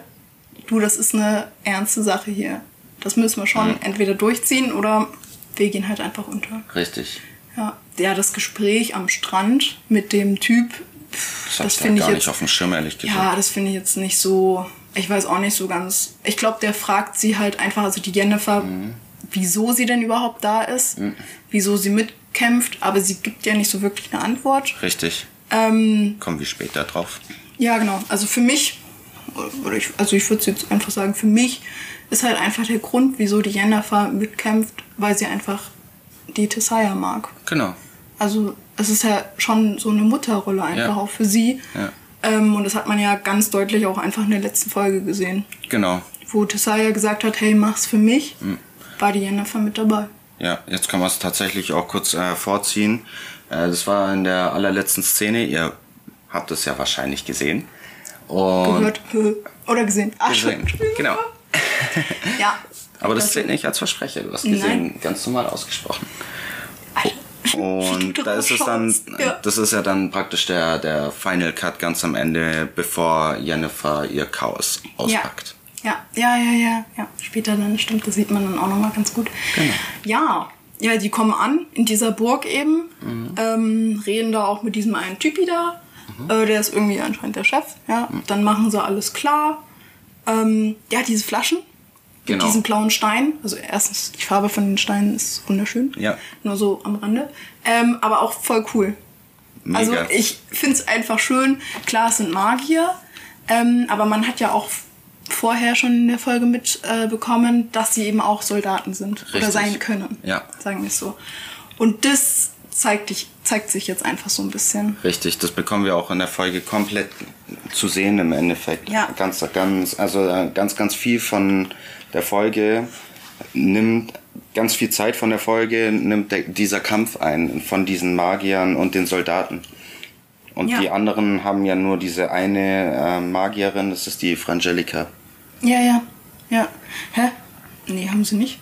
du, 0.67 0.79
das 0.79 0.95
ist 0.95 1.13
eine 1.13 1.47
ernste 1.63 2.01
Sache 2.03 2.31
hier. 2.31 2.61
Das 3.01 3.15
müssen 3.15 3.41
wir 3.41 3.47
schon 3.47 3.69
Mhm. 3.69 3.77
entweder 3.81 4.13
durchziehen 4.13 4.71
oder 4.73 5.07
wir 5.55 5.69
gehen 5.69 5.87
halt 5.87 5.99
einfach 6.01 6.27
unter. 6.27 6.61
Richtig. 6.75 7.21
Ja, 7.57 7.77
ja 7.97 8.13
das 8.13 8.33
Gespräch 8.33 8.95
am 8.95 9.09
Strand 9.09 9.77
mit 9.89 10.13
dem 10.13 10.39
Typ, 10.39 10.69
Das, 11.11 11.57
das 11.57 11.75
finde 11.77 11.95
ich 11.95 11.99
gar 12.01 12.09
jetzt. 12.09 12.17
nicht 12.19 12.29
auf 12.29 12.39
dem 12.39 12.47
Schirm, 12.47 12.73
ehrlich 12.73 12.97
gesagt. 12.97 13.17
Ja, 13.17 13.35
das 13.35 13.49
finde 13.49 13.69
ich 13.69 13.75
jetzt 13.75 13.97
nicht 13.97 14.17
so. 14.17 14.65
Ich 14.95 15.09
weiß 15.09 15.25
auch 15.25 15.39
nicht 15.39 15.55
so 15.55 15.67
ganz. 15.67 16.15
Ich 16.23 16.37
glaube, 16.37 16.57
der 16.61 16.73
fragt 16.73 17.17
sie 17.19 17.37
halt 17.37 17.59
einfach, 17.59 17.83
also 17.83 18.01
die 18.01 18.11
Jennifer, 18.11 18.61
Mhm. 18.61 18.93
wieso 19.31 19.71
sie 19.71 19.85
denn 19.85 20.01
überhaupt 20.01 20.43
da 20.43 20.61
ist, 20.63 20.97
wieso 21.51 21.77
sie 21.77 21.89
mitkämpft, 21.89 22.77
aber 22.81 22.99
sie 23.01 23.15
gibt 23.15 23.45
ja 23.45 23.53
nicht 23.55 23.69
so 23.69 23.81
wirklich 23.81 24.11
eine 24.13 24.21
Antwort. 24.23 24.81
Richtig. 24.81 25.25
Ähm, 25.51 26.15
Kommen 26.19 26.39
wir 26.39 26.45
später 26.45 26.83
drauf. 26.83 27.19
ja, 27.57 27.77
genau. 27.77 28.03
Also 28.09 28.27
für 28.27 28.41
mich, 28.41 28.79
ich, 29.75 29.89
also 29.97 30.15
ich 30.15 30.29
würde 30.29 30.43
jetzt 30.45 30.71
einfach 30.71 30.91
sagen, 30.91 31.13
für 31.15 31.25
mich 31.27 31.61
ist 32.09 32.23
halt 32.23 32.39
einfach 32.39 32.65
der 32.65 32.79
Grund, 32.79 33.19
wieso 33.19 33.41
die 33.41 33.49
Jennifer 33.51 34.07
mitkämpft, 34.07 34.73
weil 34.97 35.17
sie 35.17 35.25
einfach 35.25 35.63
die 36.35 36.47
Tessaya 36.47 36.95
mag. 36.95 37.29
Genau. 37.45 37.75
Also 38.17 38.55
es 38.77 38.89
ist 38.89 39.03
ja 39.03 39.23
schon 39.37 39.77
so 39.77 39.89
eine 39.89 40.01
Mutterrolle 40.01 40.63
einfach 40.63 40.95
Ja. 40.95 41.01
auch 41.01 41.09
für 41.09 41.25
sie. 41.25 41.61
Ja. 41.75 41.89
Ähm, 42.21 42.55
und 42.55 42.63
das 42.65 42.75
hat 42.75 42.87
man 42.87 42.99
ja 42.99 43.15
ganz 43.15 43.49
deutlich 43.49 43.85
auch 43.85 43.97
einfach 43.97 44.23
in 44.23 44.31
der 44.31 44.39
letzten 44.41 44.69
Folge 44.69 45.01
gesehen. 45.01 45.45
Genau. 45.69 46.01
Wo 46.27 46.45
Tessaya 46.45 46.91
gesagt 46.91 47.23
hat, 47.23 47.39
hey, 47.41 47.55
mach's 47.55 47.85
für 47.85 47.97
mich, 47.97 48.35
Hm. 48.39 48.57
war 48.99 49.11
die 49.11 49.19
Jennifer 49.19 49.59
mit 49.59 49.77
dabei. 49.77 50.05
Ja, 50.37 50.59
jetzt 50.67 50.87
kann 50.89 50.99
man 50.99 51.07
es 51.07 51.19
tatsächlich 51.19 51.71
auch 51.73 51.87
kurz 51.87 52.13
äh, 52.13 52.35
vorziehen. 52.35 53.05
Äh, 53.49 53.67
das 53.67 53.87
war 53.87 54.13
in 54.13 54.23
der 54.23 54.53
allerletzten 54.53 55.03
Szene. 55.03 55.45
Ihr 55.45 55.73
habt 56.29 56.51
es 56.51 56.65
ja 56.65 56.77
wahrscheinlich 56.77 57.25
gesehen. 57.25 57.67
Und 58.27 58.65
Gehört 58.79 59.01
oder 59.67 59.83
gesehen. 59.85 60.13
Ach, 60.19 60.29
gesehen. 60.29 60.65
Genau. 60.97 61.15
ja. 62.39 62.57
Aber 62.99 63.15
das 63.15 63.31
zählt 63.31 63.47
nicht 63.47 63.65
als 63.65 63.77
Versprecher. 63.77 64.21
Du 64.21 64.33
hast 64.33 64.43
gesehen, 64.43 64.59
Nein. 64.87 64.99
ganz 65.01 65.25
normal 65.25 65.47
ausgesprochen. 65.47 66.05
Und 67.57 68.17
da 68.25 68.33
ist 68.33 68.51
es 68.51 68.59
dann, 68.59 68.93
ja. 69.17 69.39
das 69.41 69.57
ist 69.57 69.71
ja 69.73 69.81
dann 69.81 70.11
praktisch 70.11 70.45
der, 70.45 70.79
der 70.79 71.11
Final 71.11 71.53
Cut 71.53 71.79
ganz 71.79 72.03
am 72.03 72.15
Ende, 72.15 72.67
bevor 72.75 73.37
Jennifer 73.37 74.05
ihr 74.07 74.25
Chaos 74.25 74.81
auspackt. 74.97 75.55
Ja, 75.83 75.95
ja, 76.13 76.37
ja, 76.37 76.51
ja, 76.51 76.85
ja. 76.97 77.07
Später 77.21 77.55
dann, 77.55 77.79
stimmt, 77.79 78.05
das 78.05 78.15
sieht 78.15 78.31
man 78.31 78.43
dann 78.43 78.59
auch 78.59 78.67
nochmal 78.67 78.91
ganz 78.93 79.13
gut. 79.13 79.27
Genau. 79.55 79.73
Ja, 80.03 80.49
ja, 80.81 80.97
die 80.97 81.09
kommen 81.09 81.33
an 81.33 81.65
in 81.73 81.85
dieser 81.85 82.11
Burg 82.11 82.45
eben, 82.45 82.89
mhm. 83.01 83.35
ähm, 83.37 84.03
reden 84.05 84.31
da 84.31 84.45
auch 84.45 84.61
mit 84.63 84.75
diesem 84.75 84.95
einen 84.95 85.19
Typi 85.19 85.45
da. 85.45 85.81
Mhm. 86.17 86.29
Äh, 86.29 86.45
der 86.45 86.59
ist 86.59 86.73
irgendwie 86.73 86.99
anscheinend 86.99 87.37
der 87.37 87.45
Chef. 87.45 87.63
Ja, 87.87 88.09
mhm. 88.11 88.23
dann 88.27 88.43
machen 88.43 88.71
sie 88.71 88.81
alles 88.81 89.13
klar. 89.13 89.63
Ähm, 90.29 90.75
ja, 90.91 91.01
diese 91.03 91.23
Flaschen 91.23 91.59
Genau. 92.29 92.45
Mit 92.45 92.49
diesem 92.49 92.61
blauen 92.61 92.91
Stein. 92.91 93.33
Also 93.41 93.55
erstens, 93.55 94.11
die 94.11 94.21
Farbe 94.21 94.49
von 94.49 94.63
den 94.63 94.77
Steinen 94.77 95.15
ist 95.15 95.47
wunderschön. 95.47 95.93
Ja. 95.97 96.17
Nur 96.43 96.57
so 96.57 96.79
am 96.83 96.95
Rande. 96.95 97.27
Ähm, 97.65 97.97
aber 98.01 98.21
auch 98.21 98.33
voll 98.33 98.65
cool. 98.73 98.93
Mega. 99.63 99.79
Also 99.79 99.93
ich 100.11 100.39
finde 100.51 100.75
es 100.75 100.87
einfach 100.87 101.17
schön. 101.17 101.59
Klar, 101.87 102.09
es 102.09 102.17
sind 102.17 102.31
Magier. 102.31 102.93
Ähm, 103.47 103.87
aber 103.89 104.05
man 104.05 104.27
hat 104.27 104.39
ja 104.39 104.51
auch 104.51 104.69
vorher 105.27 105.75
schon 105.75 105.91
in 105.91 106.07
der 106.07 106.19
Folge 106.19 106.45
mitbekommen, 106.45 107.61
äh, 107.61 107.71
dass 107.71 107.95
sie 107.95 108.05
eben 108.05 108.21
auch 108.21 108.43
Soldaten 108.43 108.93
sind. 108.93 109.23
Richtig. 109.23 109.41
Oder 109.41 109.51
sein 109.51 109.79
können. 109.79 110.17
Ja. 110.21 110.43
Sagen 110.59 110.81
wir 110.83 110.87
es 110.87 110.99
so. 110.99 111.17
Und 111.79 112.05
das 112.05 112.51
zeigt, 112.69 113.09
dich, 113.09 113.27
zeigt 113.49 113.71
sich 113.71 113.87
jetzt 113.87 114.05
einfach 114.05 114.29
so 114.29 114.43
ein 114.43 114.51
bisschen. 114.51 114.95
Richtig, 115.03 115.39
das 115.39 115.49
bekommen 115.49 115.83
wir 115.83 115.95
auch 115.95 116.11
in 116.11 116.19
der 116.19 116.27
Folge 116.27 116.61
komplett 116.61 117.09
zu 117.71 117.87
sehen 117.87 118.19
im 118.19 118.31
Endeffekt. 118.31 118.89
Ja. 118.89 119.09
Ganz, 119.17 119.43
ganz, 119.53 119.99
also 119.99 120.27
äh, 120.29 120.51
ganz, 120.53 120.75
ganz 120.75 120.93
viel 120.93 121.19
von 121.19 121.69
der 122.13 122.21
Folge 122.21 122.87
nimmt 123.53 124.13
ganz 124.53 124.75
viel 124.75 124.91
Zeit 124.91 125.15
von 125.15 125.31
der 125.31 125.39
Folge 125.39 125.91
nimmt 125.91 126.31
der, 126.31 126.43
dieser 126.43 126.79
Kampf 126.79 127.17
ein 127.17 127.61
von 127.61 127.87
diesen 127.87 128.15
Magiern 128.15 128.75
und 128.75 128.93
den 128.93 129.07
Soldaten. 129.07 129.61
Und 130.53 130.69
ja. 130.69 130.79
die 130.79 130.91
anderen 130.91 131.43
haben 131.43 131.65
ja 131.65 131.73
nur 131.73 131.97
diese 131.97 132.29
eine 132.29 132.93
äh, 132.93 133.19
Magierin, 133.19 133.89
das 133.89 134.05
ist 134.05 134.21
die 134.21 134.35
Frangelica. 134.35 135.07
Ja, 135.61 135.79
ja, 135.79 136.03
ja. 136.51 136.67
Hä? 137.13 137.29
Nee, 137.87 138.09
haben 138.09 138.25
sie 138.25 138.35
nicht. 138.35 138.59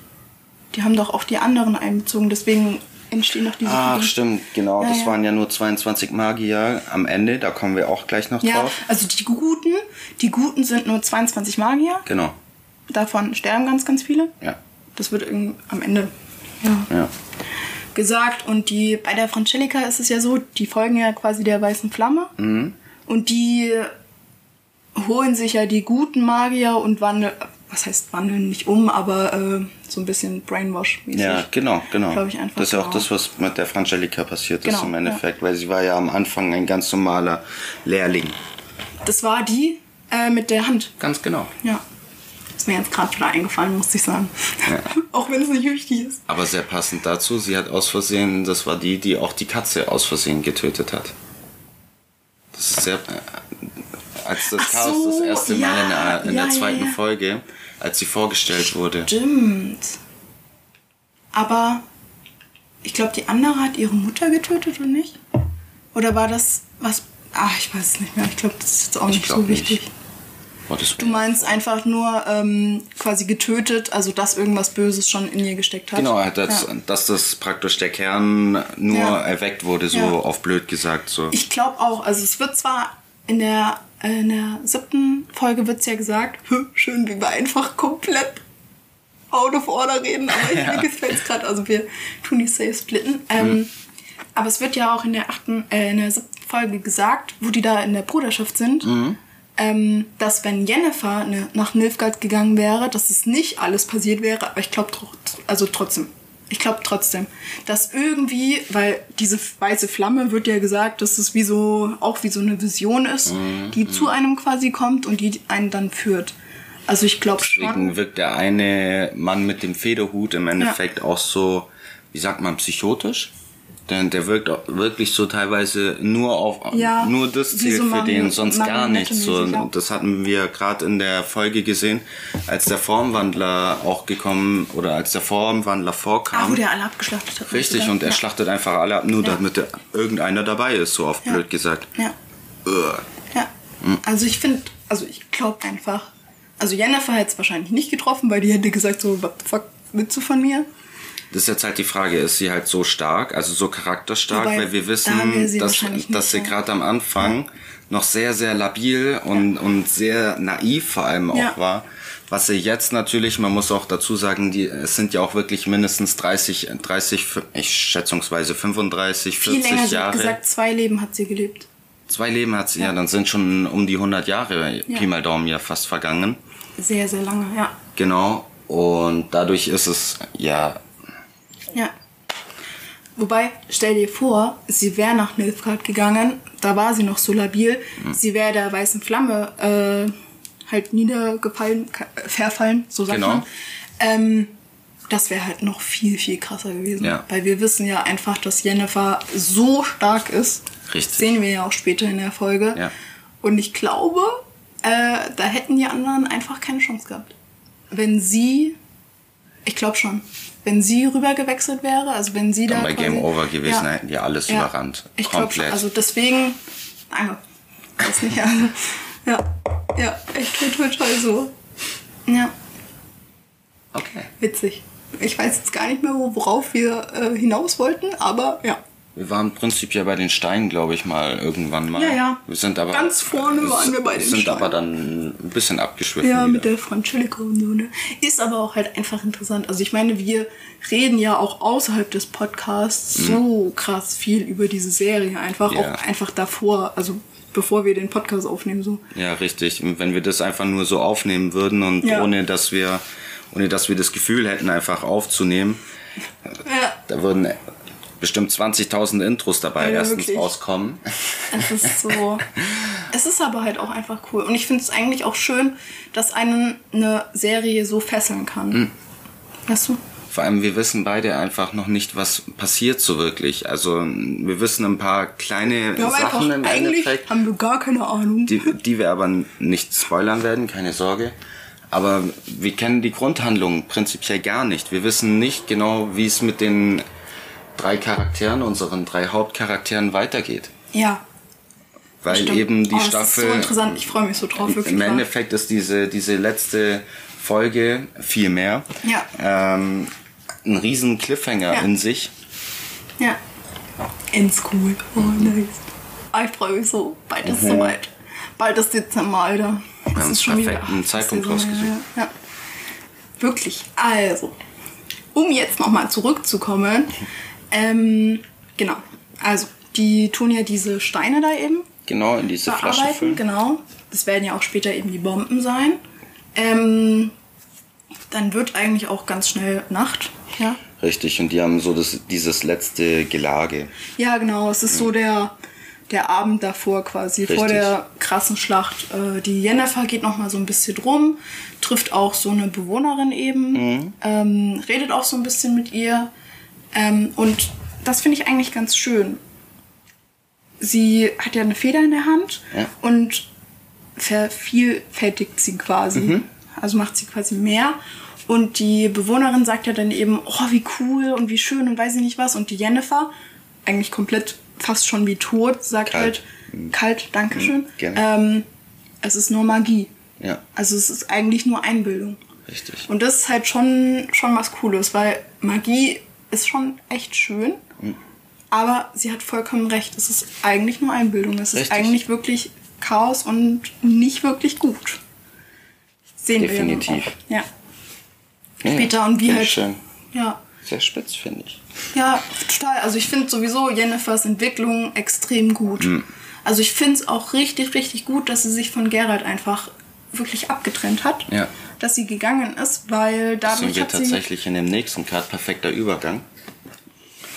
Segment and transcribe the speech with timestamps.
[0.76, 4.08] Die haben doch auch die anderen einbezogen, deswegen entstehen noch diese Ach, Figuren.
[4.08, 4.84] stimmt, genau.
[4.84, 5.06] Ja, das ja.
[5.06, 8.72] waren ja nur 22 Magier am Ende, da kommen wir auch gleich noch ja, drauf.
[8.88, 9.74] Also die Guten,
[10.22, 12.00] die Guten sind nur 22 Magier.
[12.06, 12.34] Genau.
[12.90, 14.30] Davon sterben ganz, ganz viele.
[14.42, 14.56] Ja.
[14.96, 16.08] Das wird am Ende
[16.64, 17.08] ja,
[17.94, 18.48] gesagt.
[18.48, 21.92] Und die bei der Francelica ist es ja so, die folgen ja quasi der weißen
[21.92, 22.28] Flamme.
[22.38, 22.74] Mhm.
[23.06, 23.74] Und die
[25.08, 27.34] holen sich ja die guten Magier und wandeln,
[27.70, 31.20] was heißt wandeln nicht um, aber äh, so ein bisschen Brainwash-mäßig.
[31.20, 32.26] Ja, genau, genau.
[32.26, 34.94] Ich einfach das ist ja auch das, was mit der Francelica passiert genau, ist im
[34.94, 35.48] Endeffekt, ja.
[35.48, 37.44] weil sie war ja am Anfang ein ganz normaler
[37.86, 38.30] Lehrling.
[39.06, 39.80] Das war die
[40.12, 40.92] äh, mit der Hand.
[41.00, 41.48] Ganz genau.
[41.64, 41.80] Ja.
[42.56, 44.30] Ist mir jetzt gerade wieder eingefallen, muss ich sagen.
[44.70, 44.80] Ja.
[45.12, 46.22] auch wenn es nicht wichtig ist.
[46.28, 49.92] Aber sehr passend dazu, sie hat aus Versehen, das war die, die auch die Katze
[49.92, 51.14] aus Versehen getötet hat.
[52.54, 52.96] Das ist sehr.
[52.96, 53.68] Äh,
[54.28, 56.86] als das Ach Chaos so, das erste ja, Mal in der, in ja, der zweiten
[56.86, 57.42] ja, Folge,
[57.80, 59.04] als sie vorgestellt wurde.
[59.08, 59.80] Stimmt.
[61.32, 61.82] Aber
[62.84, 65.20] ich glaube, die andere hat ihre Mutter getötet oder nicht?
[65.94, 67.04] Oder war das was.
[67.34, 68.26] Ach, ich weiß es nicht mehr.
[68.26, 69.82] Ich glaube, das ist jetzt auch ich nicht so wichtig.
[69.82, 69.92] Nicht.
[71.02, 75.92] Du meinst einfach nur ähm, quasi getötet, also dass irgendwas Böses schon in ihr gesteckt
[75.92, 76.00] hat.
[76.00, 76.76] Genau, das, ja.
[76.86, 79.22] dass das praktisch der Kern nur ja.
[79.22, 80.12] erweckt wurde, so ja.
[80.12, 81.10] auf blöd gesagt.
[81.10, 81.30] So.
[81.32, 85.86] Ich glaube auch, also es wird zwar in der, in der siebten Folge wird es
[85.86, 86.40] ja gesagt,
[86.74, 88.34] schön, wie wir einfach komplett
[89.32, 90.74] out of order reden, aber ja.
[90.74, 91.88] mir gefällt es gerade, also wir
[92.24, 93.22] tun die Safe splitten.
[93.30, 93.70] Ähm, mhm.
[94.34, 97.50] Aber es wird ja auch in der achten, äh, in der siebten Folge gesagt, wo
[97.50, 98.86] die da in der Bruderschaft sind.
[98.86, 99.18] Mhm
[99.58, 104.50] ähm, dass wenn Jennifer ne, nach Nilfgaard gegangen wäre, dass es nicht alles passiert wäre,
[104.50, 104.92] aber ich glaube
[105.48, 106.08] also trotzdem.
[106.50, 107.26] Ich glaube trotzdem,
[107.66, 112.30] dass irgendwie, weil diese weiße Flamme wird ja gesagt, dass es wie so, auch wie
[112.30, 113.72] so eine Vision ist, mhm.
[113.72, 116.34] die zu einem quasi kommt und die einen dann führt.
[116.86, 117.64] Also ich glaube schon.
[117.64, 121.04] Deswegen wirkt der eine Mann mit dem Federhut im Endeffekt ja.
[121.04, 121.68] auch so,
[122.14, 123.34] wie sagt man, psychotisch.
[123.90, 128.32] Denn der wirkt wirklich so teilweise nur auf ja, nur das zählt so für den,
[128.32, 129.22] sonst gar nichts.
[129.22, 132.02] So, das hatten wir gerade in der Folge gesehen,
[132.48, 136.44] als der Formwandler auch gekommen oder als der Formwandler vorkam.
[136.44, 137.54] Ah, wo der alle abgeschlachtet hat.
[137.54, 138.16] Richtig, und er ja.
[138.16, 139.36] schlachtet einfach alle ab, nur ja.
[139.36, 141.88] damit irgendeiner dabei ist, so oft blöd gesagt.
[141.98, 142.14] Ja.
[142.66, 143.00] Ugh.
[143.36, 143.48] Ja.
[143.84, 144.00] Hm.
[144.06, 146.12] Also ich finde, also ich glaube einfach,
[146.60, 149.64] also Jennifer hätte es wahrscheinlich nicht getroffen, weil die hätte gesagt so, what the fuck
[149.94, 150.66] willst du von mir?
[151.32, 154.58] Das ist jetzt halt die Frage, ist sie halt so stark, also so charakterstark, Wobei,
[154.58, 157.52] weil wir wissen, da wir dass, dass sie gerade am Anfang ja.
[157.90, 159.62] noch sehr, sehr labil und, ja.
[159.62, 161.54] und sehr naiv vor allem auch ja.
[161.58, 161.86] war.
[162.30, 165.66] Was sie jetzt natürlich, man muss auch dazu sagen, die, es sind ja auch wirklich
[165.66, 170.18] mindestens 30, 30, ich schätzungsweise 35, 40 Viel länger, Jahre.
[170.18, 171.68] Sie hat gesagt, zwei Leben hat sie gelebt.
[172.08, 175.48] Zwei Leben hat sie, ja, dann sind schon um die 100 Jahre, Pi mal Daumen,
[175.48, 176.36] ja fast vergangen.
[176.78, 177.72] Sehr, sehr lange, ja.
[177.96, 178.46] Genau.
[178.68, 180.80] Und dadurch ist es ja
[181.78, 181.90] ja.
[183.16, 187.80] Wobei, stell dir vor, sie wäre nach Nilfgaard gegangen, da war sie noch so labil,
[188.04, 188.14] mhm.
[188.14, 191.88] sie wäre der weißen Flamme äh, halt niedergefallen,
[192.28, 193.28] verfallen, so sagt genau.
[193.28, 193.44] man.
[194.00, 194.48] Ähm,
[195.10, 197.06] das wäre halt noch viel, viel krasser gewesen.
[197.06, 197.24] Ja.
[197.30, 200.64] Weil wir wissen ja einfach, dass Jennifer so stark ist.
[200.94, 201.08] Richtig.
[201.08, 202.76] Das sehen wir ja auch später in der Folge.
[202.78, 202.92] Ja.
[203.42, 204.22] Und ich glaube,
[204.84, 207.34] äh, da hätten die anderen einfach keine Chance gehabt.
[207.90, 208.76] Wenn sie,
[209.68, 210.22] ich glaube schon,
[210.64, 212.84] wenn sie rüber gewechselt wäre, also wenn sie Dann da.
[212.86, 213.92] bei Game Over gewesen, ja.
[213.92, 214.56] hätten die alles ja.
[214.60, 215.06] überrannt.
[215.16, 216.56] Ich glaube Also deswegen,
[217.10, 217.38] danke.
[217.98, 218.66] Weiß nicht, also,
[219.26, 219.40] ja,
[219.98, 221.52] ja, echt toll, toll, toll so.
[222.32, 222.50] Ja.
[223.94, 224.22] Okay.
[224.40, 224.84] Witzig.
[225.20, 228.78] Ich weiß jetzt gar nicht mehr, wo- worauf wir äh, hinaus wollten, aber ja.
[229.18, 232.04] Wir waren prinzipiell bei den Steinen, glaube ich, mal irgendwann mal.
[232.04, 232.38] Ja, ja.
[232.46, 234.58] Wir sind aber Ganz vorne waren wir bei den sind Steinen.
[234.62, 236.30] aber dann ein bisschen abgeschwiffen.
[236.30, 236.48] Ja, wieder.
[236.48, 237.44] mit der so,
[237.74, 237.90] ne?
[238.22, 239.70] Ist aber auch halt einfach interessant.
[239.70, 240.46] Also ich meine, wir
[240.92, 245.40] reden ja auch außerhalb des Podcasts so krass viel über diese Serie.
[245.40, 245.78] Einfach Mhm.
[245.80, 245.96] Ja.
[245.96, 247.20] auch einfach davor, also
[247.54, 249.00] bevor wir den Podcast aufnehmen, so.
[249.16, 249.82] Ja, richtig.
[249.82, 252.22] Und wenn wir das einfach nur so aufnehmen würden und Ja.
[252.22, 253.00] ohne dass wir
[253.56, 255.80] ohne dass wir das Gefühl hätten, einfach aufzunehmen,
[256.46, 256.94] Ja.
[257.08, 257.48] da würden
[258.20, 260.38] bestimmt 20.000 Intros dabei Ja, erstens wirklich.
[260.38, 261.00] rauskommen.
[261.52, 262.38] Es ist so.
[263.14, 264.44] es ist aber halt auch einfach cool.
[264.44, 265.74] Und ich finde es eigentlich auch schön,
[266.14, 268.70] dass einen eine Serie so fesseln kann.
[268.70, 268.92] Mhm.
[269.68, 269.98] Weißt du?
[270.30, 273.68] Vor allem, wir wissen beide einfach noch nicht, was passiert so wirklich.
[273.70, 277.30] Also wir wissen ein paar kleine einfach, Sachen im eigentlich Endeffekt.
[277.32, 278.46] haben wir gar keine Ahnung.
[278.46, 279.28] die, die wir aber
[279.60, 281.32] nicht spoilern werden, keine Sorge.
[281.90, 284.92] Aber wir kennen die Grundhandlung prinzipiell gar nicht.
[284.92, 287.02] Wir wissen nicht genau, wie es mit den
[287.78, 290.70] drei Charakteren, unseren drei Hauptcharakteren weitergeht.
[290.94, 291.22] ja.
[292.24, 292.58] Weil stimmt.
[292.58, 293.44] eben die oh, das Staffel.
[293.44, 293.98] Ist so interessant.
[293.98, 294.94] Ich freue mich so drauf, wirklich.
[294.94, 295.02] Im.
[295.02, 297.04] Endeffekt ist diese, diese letzte
[297.42, 298.84] Folge viel mehr.
[299.04, 299.24] Ja.
[299.40, 300.08] Ähm,
[300.66, 301.82] ein riesen Cliffhanger Ja.
[301.82, 302.32] in sich.
[303.20, 303.36] Ja.
[304.34, 304.96] In School.
[305.16, 305.68] Oh, nice.
[306.34, 307.16] Ah, ich freue mich so.
[307.30, 308.10] Bald ist es soweit.
[308.58, 309.82] Bald ist Dezember, Alter.
[310.04, 310.20] Das Mhm.
[310.22, 310.72] haben ist schon wieder.
[310.72, 311.86] perfekten ist Zeitpunkt rausgesucht.
[312.16, 312.30] Ja, ja.
[313.40, 313.86] Wirklich.
[313.96, 314.54] Also,
[315.34, 317.06] um jetzt nochmal zurückzukommen.
[317.72, 318.40] Ähm,
[318.78, 318.96] genau.
[319.44, 323.36] Also, die tun ja diese Steine da eben Genau, in diese Flasche füllen.
[323.36, 323.80] Genau.
[324.10, 325.94] Das werden ja auch später eben die Bomben sein.
[326.56, 327.32] Ähm,
[328.32, 330.32] dann wird eigentlich auch ganz schnell Nacht.
[330.58, 330.76] Ja.
[331.04, 333.88] Richtig, und die haben so das, dieses letzte Gelage.
[334.18, 334.72] Ja, genau.
[334.72, 335.52] Es ist so der,
[336.10, 337.74] der Abend davor quasi, vor Richtig.
[337.74, 339.08] der krassen Schlacht.
[339.14, 341.38] Äh, die Jennifer geht noch mal so ein bisschen drum,
[341.82, 346.32] trifft auch so eine Bewohnerin eben, ähm, redet auch so ein bisschen mit ihr.
[346.96, 347.70] Ähm, und
[348.04, 349.38] das finde ich eigentlich ganz schön.
[350.80, 352.86] Sie hat ja eine Feder in der Hand Ja.
[353.02, 353.48] und
[354.16, 356.42] vervielfältigt sie quasi.
[356.80, 357.94] Also macht sie quasi mehr.
[358.48, 362.16] Und die Bewohnerin sagt ja dann eben, oh, wie cool und wie schön und weiß
[362.16, 362.56] ich nicht was.
[362.56, 363.32] Und die Jennifer,
[363.86, 366.44] eigentlich komplett fast schon wie tot, sagt Kalt.
[366.72, 367.86] halt, kalt, Dankeschön.
[367.98, 368.16] gerne.
[368.20, 368.64] Ähm,
[369.22, 370.08] es ist nur Magie.
[370.40, 372.38] Ja, Also es ist eigentlich nur Einbildung.
[372.70, 373.10] richtig.
[373.10, 376.20] Und das ist halt schon, schon was Cooles, weil Magie
[376.52, 377.74] ist schon echt schön.
[378.70, 380.18] Aber sie hat vollkommen recht.
[380.18, 381.58] Es ist eigentlich nur Einbildung.
[381.58, 381.98] Es ist Richtig.
[381.98, 385.20] eigentlich wirklich Chaos und nicht wirklich gut.
[386.36, 387.32] Sehen wir Definitiv.
[387.50, 387.64] ja.
[388.80, 389.68] Später und wie sehr halt.
[389.68, 389.96] Schön.
[390.34, 390.62] Ja.
[390.84, 391.82] Sehr spitz, finde ich.
[392.16, 393.00] Ja, total.
[393.00, 396.04] Also ich finde sowieso Jennifers Entwicklung extrem gut.
[396.04, 396.24] Hm.
[396.64, 399.90] Also ich finde es auch richtig, richtig gut, dass sie sich von Geralt einfach
[400.32, 401.46] wirklich abgetrennt hat.
[401.52, 401.68] Ja.
[402.00, 405.90] Dass sie gegangen ist, weil Das sind dadurch wir tatsächlich in dem nächsten Card perfekter
[405.90, 406.42] Übergang.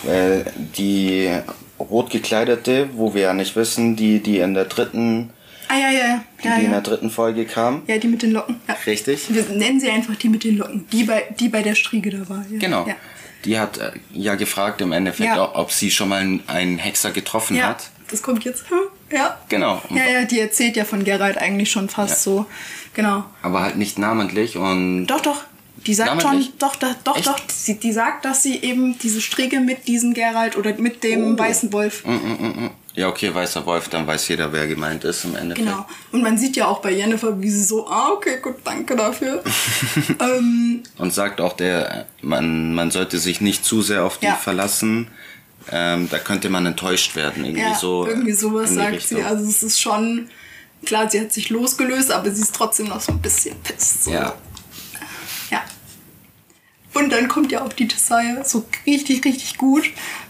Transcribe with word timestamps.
Weil 0.02 0.50
die 0.76 1.30
rot 1.78 2.10
gekleidete, 2.10 2.88
wo 2.94 3.14
wir 3.14 3.22
ja 3.22 3.34
nicht 3.34 3.54
wissen, 3.56 3.96
die, 3.96 4.20
die 4.20 4.38
in 4.38 4.54
der 4.54 4.64
dritten, 4.64 5.30
Ah 5.68 5.78
ja, 5.78 5.90
ja, 5.90 5.98
ja. 6.08 6.24
die, 6.42 6.48
Ja, 6.48 6.58
die 6.58 6.64
in 6.64 6.70
der 6.72 6.80
dritten 6.80 7.10
Folge 7.10 7.44
kam. 7.44 7.82
ja, 7.86 7.98
die 7.98 8.08
mit 8.08 8.22
den 8.22 8.32
Locken. 8.32 8.56
Ja. 8.66 8.76
Richtig. 8.86 9.32
Wir 9.32 9.44
nennen 9.44 9.78
sie 9.78 9.90
einfach 9.90 10.16
die 10.16 10.28
mit 10.28 10.42
den 10.44 10.56
Locken. 10.56 10.86
Die 10.90 11.04
bei, 11.04 11.24
die 11.38 11.48
bei 11.48 11.62
der 11.62 11.74
Striege 11.74 12.10
da 12.10 12.28
war. 12.28 12.44
Ja. 12.50 12.58
Genau. 12.58 12.86
Ja. 12.88 12.96
Die 13.44 13.58
hat 13.58 13.78
äh, 13.78 13.92
ja 14.12 14.34
gefragt 14.34 14.80
im 14.80 14.92
Endeffekt, 14.92 15.34
Ja. 15.34 15.54
ob- 15.54 15.70
sie 15.72 15.90
schon 15.90 16.08
mal 16.08 16.26
einen- 16.46 16.78
Hexer 16.78 17.10
getroffen 17.10 17.56
ja, 17.56 17.68
hat. 17.68 17.88
das 18.10 18.22
kommt 18.22 18.44
jetzt. 18.44 18.68
Hm, 18.70 18.78
Ja. 19.16 19.38
Genau. 19.48 19.80
Ja, 19.90 20.06
ja, 20.06 20.24
die 20.24 20.40
erzählt 20.40 20.76
ja 20.76 20.84
von 20.84 21.04
Geralt 21.04 21.38
eigentlich 21.38 21.70
schon 21.70 21.88
fast 21.88 22.26
Ja. 22.26 22.32
so. 22.32 22.46
Genau. 22.94 23.24
Aber 23.42 23.62
halt 23.62 23.76
nicht 23.76 23.98
namentlich 23.98 24.56
und 24.56 25.06
Doch, 25.06 25.20
doch. 25.20 25.42
Die 25.86 25.94
sagt 25.94 26.22
Namentlich? 26.22 26.46
schon, 26.48 26.58
doch, 26.58 26.76
da, 26.76 26.94
doch, 27.04 27.16
Echt? 27.16 27.26
doch. 27.26 27.38
Sie, 27.48 27.78
die 27.80 27.92
sagt, 27.92 28.26
dass 28.26 28.42
sie 28.42 28.56
eben 28.62 28.98
diese 28.98 29.22
Striege 29.22 29.60
mit 29.60 29.88
diesem 29.88 30.12
Geralt 30.12 30.56
oder 30.58 30.74
mit 30.74 31.02
dem 31.02 31.34
Oh. 31.34 31.38
weißen 31.38 31.72
Wolf. 31.72 32.04
Mm, 32.04 32.10
mm, 32.10 32.16
mm, 32.38 32.64
mm. 32.66 32.70
ja, 32.96 33.08
okay, 33.08 33.34
weißer 33.34 33.64
Wolf, 33.64 33.88
dann 33.88 34.06
weiß 34.06 34.28
jeder, 34.28 34.52
wer 34.52 34.66
gemeint 34.66 35.04
ist 35.04 35.24
im 35.24 35.36
Endeffekt. 35.36 35.66
Genau. 35.66 35.86
Und 36.12 36.22
man 36.22 36.36
sieht 36.36 36.56
ja 36.56 36.66
auch 36.66 36.80
bei 36.82 36.90
Jennifer, 36.92 37.40
wie 37.40 37.48
sie 37.48 37.62
so, 37.64 37.88
ah, 37.88 38.10
okay, 38.12 38.40
gut, 38.42 38.56
danke 38.62 38.94
dafür. 38.94 39.42
ähm, 40.20 40.82
Und 40.98 41.14
sagt 41.14 41.40
auch 41.40 41.54
der, 41.54 42.06
man, 42.20 42.74
man 42.74 42.90
sollte 42.90 43.18
sich 43.18 43.40
nicht 43.40 43.64
zu 43.64 43.80
sehr 43.80 44.04
auf 44.04 44.18
die 44.18 44.26
Ja. 44.26 44.34
verlassen. 44.36 45.08
Ähm, 45.70 46.08
da 46.10 46.18
könnte 46.18 46.50
man 46.50 46.66
enttäuscht 46.66 47.16
werden. 47.16 47.44
Irgendwie 47.44 47.62
ja, 47.62 47.74
so. 47.74 48.06
irgendwie 48.06 48.32
sowas 48.32 48.74
sagt 48.74 48.92
Richtung. 48.96 49.18
sie. 49.18 49.24
Also 49.24 49.44
es 49.44 49.62
ist 49.62 49.80
schon, 49.80 50.28
klar, 50.84 51.10
sie 51.10 51.20
hat 51.20 51.32
sich 51.32 51.50
losgelöst, 51.50 52.10
aber 52.10 52.30
sie 52.30 52.42
ist 52.42 52.54
trotzdem 52.54 52.88
noch 52.88 53.00
so 53.00 53.12
ein 53.12 53.20
bisschen 53.20 53.56
pisst. 53.62 54.04
So. 54.04 54.10
Ja. 54.12 54.34
Ja. 55.50 55.62
Und 56.94 57.10
dann 57.10 57.28
kommt 57.28 57.52
ja 57.52 57.62
auch 57.64 57.72
die 57.72 57.86
Tessaya 57.88 58.44
so 58.44 58.66
richtig, 58.86 59.24
richtig 59.24 59.58
gut. 59.58 59.84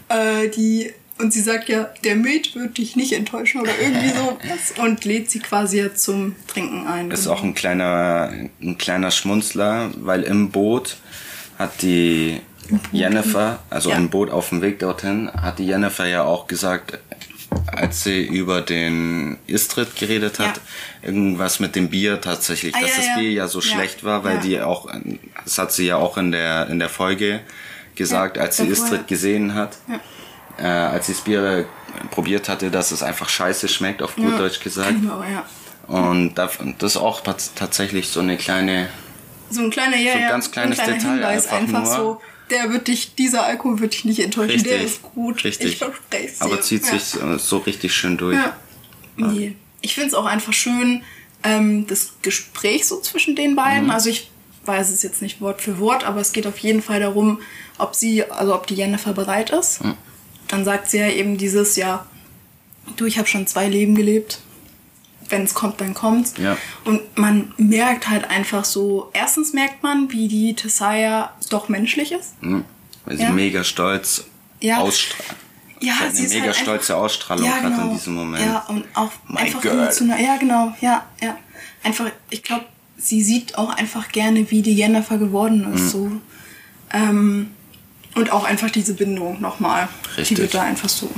Äh, 0.09 0.49
die, 0.49 0.91
und 1.19 1.31
sie 1.33 1.41
sagt 1.41 1.69
ja, 1.69 1.89
der 2.03 2.15
Met 2.15 2.55
wird 2.55 2.77
dich 2.77 2.95
nicht 2.95 3.13
enttäuschen 3.13 3.61
oder 3.61 3.71
irgendwie 3.79 4.09
so 4.17 4.37
was. 4.47 4.77
Und 4.83 5.05
lädt 5.05 5.29
sie 5.31 5.39
quasi 5.39 5.79
ja 5.79 5.93
zum 5.93 6.35
Trinken 6.47 6.85
ein. 6.87 7.09
Ist 7.11 7.27
auch 7.27 7.43
ein 7.43 7.53
kleiner, 7.55 8.31
ein 8.61 8.77
kleiner 8.77 9.11
Schmunzler, 9.11 9.91
weil 9.97 10.23
im 10.23 10.51
Boot 10.51 10.97
hat 11.57 11.81
die 11.81 12.41
Jennifer, 12.91 13.59
also 13.69 13.89
Ja. 13.89 13.97
im 13.97 14.09
Boot 14.09 14.29
auf 14.29 14.49
dem 14.49 14.61
Weg 14.61 14.79
dorthin, 14.79 15.29
hat 15.33 15.59
die 15.59 15.65
Jennifer 15.65 16.05
ja 16.05 16.23
auch 16.23 16.47
gesagt, 16.47 16.99
als 17.71 18.03
sie 18.03 18.23
über 18.25 18.61
den 18.61 19.37
Istrid 19.47 19.95
geredet 19.95 20.39
hat, 20.39 20.57
Ja. 21.01 21.09
irgendwas 21.09 21.59
mit 21.59 21.75
dem 21.75 21.89
Bier 21.89 22.21
tatsächlich, 22.21 22.75
Ah, 22.75 22.81
dass 22.81 22.91
ja, 22.91 22.95
das 22.97 23.07
ja. 23.07 23.17
Bier 23.17 23.31
ja 23.31 23.47
so 23.47 23.61
schlecht 23.61 24.03
war, 24.03 24.23
weil 24.23 24.39
die 24.39 24.59
auch, 24.61 24.87
das 25.43 25.57
hat 25.57 25.71
sie 25.71 25.87
ja 25.87 25.97
auch 25.97 26.17
in 26.17 26.31
der, 26.31 26.67
in 26.69 26.79
der 26.79 26.89
Folge 26.89 27.41
gesagt, 27.95 28.37
als 28.37 28.57
sie 28.57 28.67
Istrid 28.67 29.01
ja. 29.01 29.05
gesehen 29.07 29.53
hat. 29.55 29.77
Äh, 30.57 30.63
als 30.67 31.07
sie 31.07 31.13
das 31.13 31.21
Bier 31.21 31.65
probiert 32.11 32.47
hatte, 32.49 32.69
dass 32.71 32.91
es 32.91 33.03
einfach 33.03 33.29
scheiße 33.29 33.67
schmeckt, 33.67 34.01
auf 34.01 34.15
gut 34.15 34.37
Deutsch 34.39 34.59
gesagt. 34.59 34.93
auch, 35.09 35.23
ja. 35.23 35.45
Und 35.87 36.35
da- 36.35 36.49
das 36.77 36.91
ist 36.95 36.97
auch 37.01 37.21
tats- 37.21 37.51
tatsächlich 37.55 38.09
so 38.09 38.19
eine 38.19 38.37
kleine, 38.37 38.89
So 39.49 39.61
ein 39.61 39.69
kleiner, 39.71 39.97
ja, 39.97 40.13
So 40.13 40.19
ein 40.19 40.27
ganz 40.29 40.51
kleines 40.51 40.79
ein 40.79 40.85
kleiner 40.85 40.99
Detail 40.99 41.11
Hinweis, 41.13 41.47
einfach 41.47 41.57
einfach, 41.79 41.83
nur. 41.83 41.95
so, 41.95 42.21
der 42.51 42.71
wird 42.71 42.87
dich, 42.87 43.15
dieser 43.15 43.43
Alkohol 43.43 43.79
wird 43.79 43.93
dich 43.93 44.05
nicht 44.05 44.19
enttäuschen, 44.19 44.63
der 44.63 44.79
Richtig, 44.79 44.91
ist 44.91 45.01
gut. 45.01 45.43
richtig. 45.43 45.73
Ich 45.73 45.77
verspreche 45.77 46.27
es 46.27 46.39
dir. 46.39 46.45
aber 46.45 46.61
zieht 46.61 46.83
ja. 46.85 46.99
sich 46.99 47.21
äh, 47.21 47.39
so 47.39 47.57
richtig 47.57 47.93
schön 47.93 48.17
durch. 48.17 48.37
Ja. 48.37 48.55
Nee. 49.17 49.55
Ich 49.81 49.95
finde 49.95 50.09
es 50.09 50.13
auch 50.13 50.25
einfach 50.25 50.53
schön, 50.53 51.03
ähm, 51.43 51.87
das 51.87 52.13
Gespräch 52.21 52.85
so 52.85 52.99
zwischen 53.01 53.35
den 53.35 53.55
beiden. 53.55 53.85
Mhm. 53.85 53.91
Also 53.91 54.09
ich 54.09 54.29
weiß 54.65 54.91
es 54.91 55.01
jetzt 55.03 55.21
nicht 55.21 55.41
Wort 55.41 55.61
für 55.61 55.79
Wort, 55.79 56.03
aber 56.03 56.21
es 56.21 56.33
geht 56.33 56.45
auf 56.45 56.59
jeden 56.59 56.81
Fall 56.81 56.99
darum, 56.99 57.39
ob 57.77 57.95
sie, 57.95 58.23
also 58.25 58.53
ob 58.53 58.67
die 58.67 58.75
Jennifer 58.75 59.13
bereit 59.13 59.49
ist. 59.49 59.81
Hm. 59.81 59.95
Dann 60.47 60.65
sagt 60.65 60.89
sie 60.91 60.99
ja 60.99 61.09
eben 61.09 61.37
dieses, 61.37 61.75
ja, 61.77 62.05
du, 62.95 63.05
ich 63.05 63.17
habe 63.17 63.27
schon 63.27 63.47
zwei 63.47 63.67
Leben 63.67 63.95
gelebt. 63.95 64.39
Wenn 65.31 65.43
es 65.43 65.53
kommt, 65.53 65.79
dann 65.81 65.93
kommt's. 65.93 66.33
Ja. 66.37 66.57
Und 66.85 67.17
man 67.17 67.53
merkt 67.57 68.09
halt 68.09 68.29
einfach 68.29 68.65
so, 68.65 69.09
erstens 69.13 69.53
merkt 69.53 69.81
man, 69.81 70.11
wie 70.11 70.27
die 70.27 70.53
Tessaya 70.53 71.31
doch 71.49 71.69
menschlich 71.69 72.11
ist. 72.11 72.33
Hm. 72.41 72.65
Weil 73.05 73.17
sie 73.17 73.23
Ja. 73.23 73.29
mega 73.31 73.63
stolz 73.63 74.25
Ja. 74.59 74.77
ausstrahlt. 74.79 75.35
Ja, 75.79 75.93
Sie 75.93 75.99
hat 76.05 76.15
sie 76.15 76.25
eine 76.25 76.33
mega 76.35 76.45
halt 76.47 76.55
stolze 76.57 76.93
einfach- 76.93 77.05
Ausstrahlung 77.05 77.45
ja, 77.45 77.57
genau. 77.59 77.81
in 77.85 77.89
diesem 77.93 78.13
Moment. 78.13 78.45
Ja, 78.45 78.59
und 78.67 78.83
auch 78.93 79.09
My 79.27 79.39
einfach 79.39 79.61
girl. 79.61 79.79
emotional. 79.79 80.21
Ja, 80.21 80.37
genau, 80.37 80.73
ja, 80.81 81.05
ja. 81.23 81.37
Einfach, 81.81 82.05
ich 82.29 82.43
glaube, 82.43 82.65
sie 82.97 83.23
sieht 83.23 83.57
auch 83.57 83.69
einfach 83.75 84.09
gerne, 84.09 84.51
wie 84.51 84.61
die 84.61 84.73
Jennifer 84.75 85.17
geworden 85.17 85.67
Mhm. 85.67 85.73
ist. 85.73 85.89
So. 85.91 86.11
Ähm, 86.93 87.51
und 88.15 88.31
auch 88.31 88.43
einfach 88.43 88.69
diese 88.69 88.93
Bindung 88.93 89.41
nochmal. 89.41 89.87
Richtig. 90.17 90.35
Die 90.35 90.41
wird 90.43 90.53
da 90.53 90.61
einfach 90.63 90.89
so. 90.89 91.09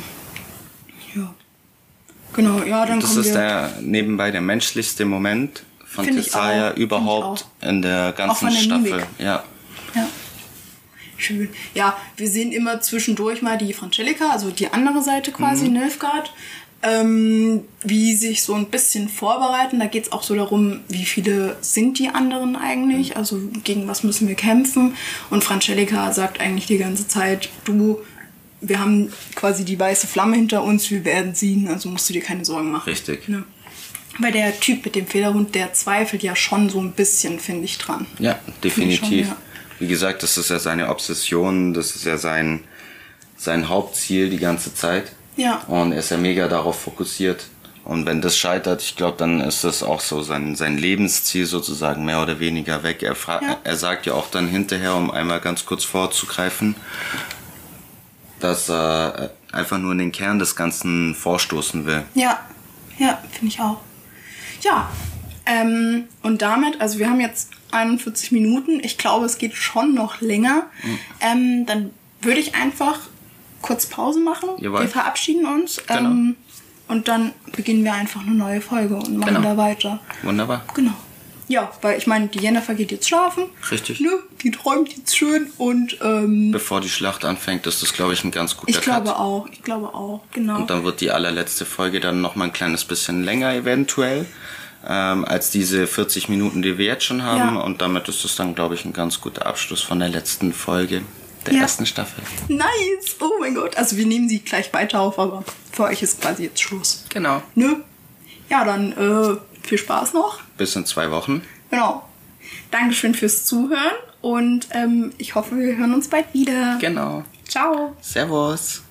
Genau, 2.34 2.64
ja, 2.64 2.86
dann 2.86 3.00
Das 3.00 3.10
kommen 3.12 3.22
ist 3.22 3.34
wir. 3.34 3.42
der 3.42 3.74
nebenbei 3.82 4.32
der 4.32 4.42
menschlichste 4.42 5.06
Moment 5.06 5.64
von 5.86 6.06
Tessaya 6.06 6.74
überhaupt 6.74 7.46
in 7.62 7.82
der 7.82 8.12
ganzen 8.14 8.48
von 8.48 8.54
der 8.54 8.60
Staffel. 8.60 8.92
Mimik. 8.92 9.06
Ja. 9.20 9.44
Ja. 9.96 10.08
Schön. 11.18 11.50
Ja, 11.74 11.96
wir 12.18 12.28
sehen 12.28 12.52
immer 12.52 12.82
zwischendurch 12.82 13.42
mal 13.42 13.58
die 13.58 13.72
Frangelica, 13.74 14.30
also 14.32 14.50
die 14.50 14.68
andere 14.74 15.02
Seite 15.04 15.32
quasi, 15.32 15.66
Mhm. 15.68 15.74
Nilfgaard, 15.74 16.34
ähm, 16.82 17.64
wie 17.84 18.14
sich 18.16 18.44
so 18.44 18.56
ein 18.56 18.66
bisschen 18.66 19.08
vorbereiten. 19.08 19.80
Da 19.80 19.86
geht 19.86 20.06
es 20.08 20.12
auch 20.12 20.24
so 20.24 20.36
darum, 20.36 20.82
wie 20.90 21.06
viele 21.06 21.56
sind 21.62 21.98
die 22.00 22.10
anderen 22.10 22.56
eigentlich, 22.58 23.12
Mhm. 23.12 23.18
also 23.18 23.40
gegen 23.64 23.88
was 23.88 24.04
müssen 24.04 24.28
wir 24.28 24.36
kämpfen. 24.36 24.96
Und 25.30 25.44
Frangelica 25.46 26.12
sagt 26.12 26.42
eigentlich 26.42 26.66
die 26.66 26.78
ganze 26.80 27.08
Zeit, 27.08 27.48
du, 27.64 28.00
wir 28.64 28.80
haben 28.80 29.12
quasi 29.36 29.66
die 29.66 29.80
weiße 29.80 30.08
Flamme 30.08 30.36
hinter 30.36 30.64
uns, 30.64 30.90
wir 30.90 31.06
werden 31.06 31.36
siegen, 31.36 31.68
also 31.68 31.90
musst 31.90 32.10
du 32.10 32.14
dir 32.14 32.22
keine 32.22 32.46
Sorgen 32.46 32.72
machen. 32.72 32.90
Richtig. 32.90 33.28
Ne? 33.28 33.44
Weil 34.20 34.32
der 34.32 34.60
Typ 34.60 34.86
mit 34.86 34.96
dem 34.96 35.08
Federhund, 35.08 35.56
der 35.56 35.74
zweifelt 35.74 36.24
ja 36.24 36.36
schon 36.36 36.70
so 36.70 36.80
ein 36.80 36.92
bisschen, 36.92 37.40
finde 37.40 37.66
ich, 37.66 37.78
dran. 37.78 38.06
Ja, 38.20 38.40
definitiv. 38.64 39.28
Schon, 39.28 39.36
ja. 39.36 39.38
Wie 39.80 39.88
gesagt, 39.88 40.24
das 40.24 40.38
ist 40.38 40.50
ja 40.50 40.60
seine 40.60 40.90
Obsession, 40.90 41.74
das 41.74 41.96
ist 41.96 42.06
ja 42.06 42.18
sein, 42.18 42.62
sein 43.38 43.70
Hauptziel 43.70 44.30
die 44.30 44.38
ganze 44.38 44.74
Zeit. 44.74 45.12
Ja. 45.36 45.58
Und 45.68 45.92
er 45.94 46.00
ist 46.00 46.12
ja 46.12 46.18
mega 46.18 46.48
darauf 46.48 46.80
fokussiert. 46.80 47.46
Und 47.86 48.06
wenn 48.06 48.22
das 48.22 48.38
scheitert, 48.38 48.82
ich 48.82 48.96
glaube, 48.96 49.18
dann 49.18 49.42
ist 49.42 49.64
das 49.64 49.84
auch 49.84 50.00
so 50.00 50.22
sein, 50.22 50.56
sein 50.56 50.78
Lebensziel 50.78 51.46
sozusagen 51.46 52.06
mehr 52.06 52.22
oder 52.22 52.40
weniger 52.40 52.84
weg. 52.84 53.04
Er, 53.04 53.16
Ja. 53.28 53.58
er 53.64 53.76
sagt 53.76 54.06
ja 54.06 54.14
auch 54.14 54.30
dann 54.32 54.48
hinterher, 54.48 54.96
um 54.96 55.12
einmal 55.12 55.42
ganz 55.42 55.66
kurz 55.66 55.84
vorzugreifen, 55.84 56.76
dass 58.44 58.70
er 58.70 59.32
äh, 59.52 59.56
einfach 59.56 59.78
nur 59.78 59.92
in 59.94 59.98
den 60.00 60.12
Kern 60.12 60.40
des 60.40 60.56
Ganzen 60.56 61.16
vorstoßen 61.16 61.86
will. 61.86 62.04
Ja, 62.14 62.40
ja, 63.00 63.20
finde 63.32 63.54
ich 63.54 63.60
auch. 63.60 63.80
Ja, 64.62 64.90
ähm, 65.46 66.06
und 66.22 66.42
damit, 66.42 66.80
also 66.80 67.00
wir 67.00 67.10
haben 67.10 67.20
jetzt 67.20 67.50
41 67.72 68.32
Minuten. 68.32 68.80
Ich 68.84 68.98
glaube, 68.98 69.26
es 69.26 69.38
geht 69.38 69.56
schon 69.56 69.94
noch 69.94 70.22
länger. 70.22 70.68
Mhm. 70.84 71.00
Ähm, 71.20 71.66
dann 71.66 71.92
würde 72.22 72.40
ich 72.40 72.56
einfach 72.56 73.00
kurz 73.62 73.86
Pause 73.86 74.20
machen. 74.20 74.50
Jawohl. 74.60 74.82
Wir 74.82 74.88
verabschieden 74.90 75.46
uns. 75.46 75.82
Genau. 75.88 76.00
Ähm, 76.00 76.36
und 76.88 77.08
dann 77.08 77.32
beginnen 77.56 77.84
wir 77.84 77.94
einfach 77.94 78.22
eine 78.22 78.32
neue 78.32 78.62
Folge 78.62 78.96
und 78.96 79.18
machen 79.18 79.36
Genau. 79.36 79.50
da 79.50 79.58
weiter. 79.58 80.00
Wunderbar. 80.22 80.64
Genau. 80.74 80.94
Ja, 81.50 81.72
weil 81.82 81.98
ich 81.98 82.08
meine, 82.08 82.28
die 82.28 82.40
Jennifer 82.40 82.74
geht 82.74 82.92
jetzt 82.92 83.08
schlafen. 83.08 83.46
Richtig. 83.70 84.00
Ne? 84.00 84.10
Die 84.44 84.52
träumt 84.52 84.96
jetzt 84.96 85.16
schön 85.18 85.52
und 85.58 85.98
ähm, 86.02 86.52
Bevor 86.52 86.80
die 86.82 86.90
Schlacht 86.90 87.26
anfängt, 87.26 87.68
ist 87.68 87.82
das, 87.82 87.94
glaube 87.94 88.14
ich, 88.14 88.24
ein 88.24 88.32
ganz 88.32 88.56
guter 88.56 88.70
ich 88.70 88.82
glaube 88.82 89.08
Cut. 89.10 89.18
auch. 89.20 89.48
Ich 89.52 89.62
glaube 89.62 89.88
auch, 89.94 90.22
genau. 90.32 90.58
Und 90.58 90.70
dann 90.70 90.84
wird 90.84 91.02
die 91.02 91.12
allerletzte 91.12 91.66
Folge 91.66 92.00
dann 92.00 92.22
noch 92.22 92.36
mal 92.36 92.46
ein 92.46 92.54
kleines 92.54 92.86
bisschen 92.86 93.24
länger 93.24 93.54
eventuell 93.54 94.26
ähm, 94.88 95.26
als 95.26 95.50
diese 95.52 95.86
40 95.88 96.30
Minuten, 96.30 96.62
die 96.62 96.78
wir 96.78 96.86
jetzt 96.86 97.04
schon 97.06 97.24
haben. 97.24 97.56
Ja. 97.56 97.62
Und 97.62 97.82
damit 97.82 98.08
ist 98.08 98.24
es 98.24 98.36
dann, 98.36 98.56
glaube 98.56 98.76
ich, 98.76 98.86
ein 98.86 98.94
ganz 98.94 99.20
guter 99.22 99.46
Abschluss 99.46 99.82
von 99.82 100.00
der 100.00 100.10
letzten 100.10 100.54
Folge 100.54 101.02
der 101.46 101.54
Ja. 101.56 101.62
ersten 101.62 101.86
Staffel. 101.86 102.24
Nice! 102.48 103.18
Oh 103.20 103.32
mein 103.40 103.56
Gott. 103.56 103.76
Also 103.78 103.98
wir 103.98 104.06
nehmen 104.06 104.30
sie 104.30 104.40
gleich 104.40 104.72
weiter 104.74 105.02
auf, 105.02 105.20
aber 105.20 105.44
für 105.74 105.84
euch 105.84 106.02
ist 106.02 106.22
quasi 106.22 106.44
jetzt 106.44 106.62
Schluss. 106.62 107.04
Genau. 107.10 107.42
Ne? 107.56 107.82
Ja, 108.50 108.64
dann 108.66 108.92
äh, 108.94 109.38
viel 109.64 109.78
Spaß 109.78 110.14
noch. 110.14 110.42
Bis 110.58 110.76
in 110.76 110.86
zwei 110.86 111.12
Wochen. 111.12 111.42
Genau. 111.70 112.08
Dankeschön 112.72 113.16
fürs 113.16 113.46
Zuhören 113.46 113.96
und 114.22 114.68
ähm, 114.72 115.14
ich 115.18 115.36
hoffe, 115.36 115.58
wir 115.58 115.78
hören 115.78 115.94
uns 115.94 116.08
bald 116.08 116.34
wieder. 116.34 116.78
Genau. 116.80 117.24
Ciao. 117.48 117.96
Servus. 118.02 118.84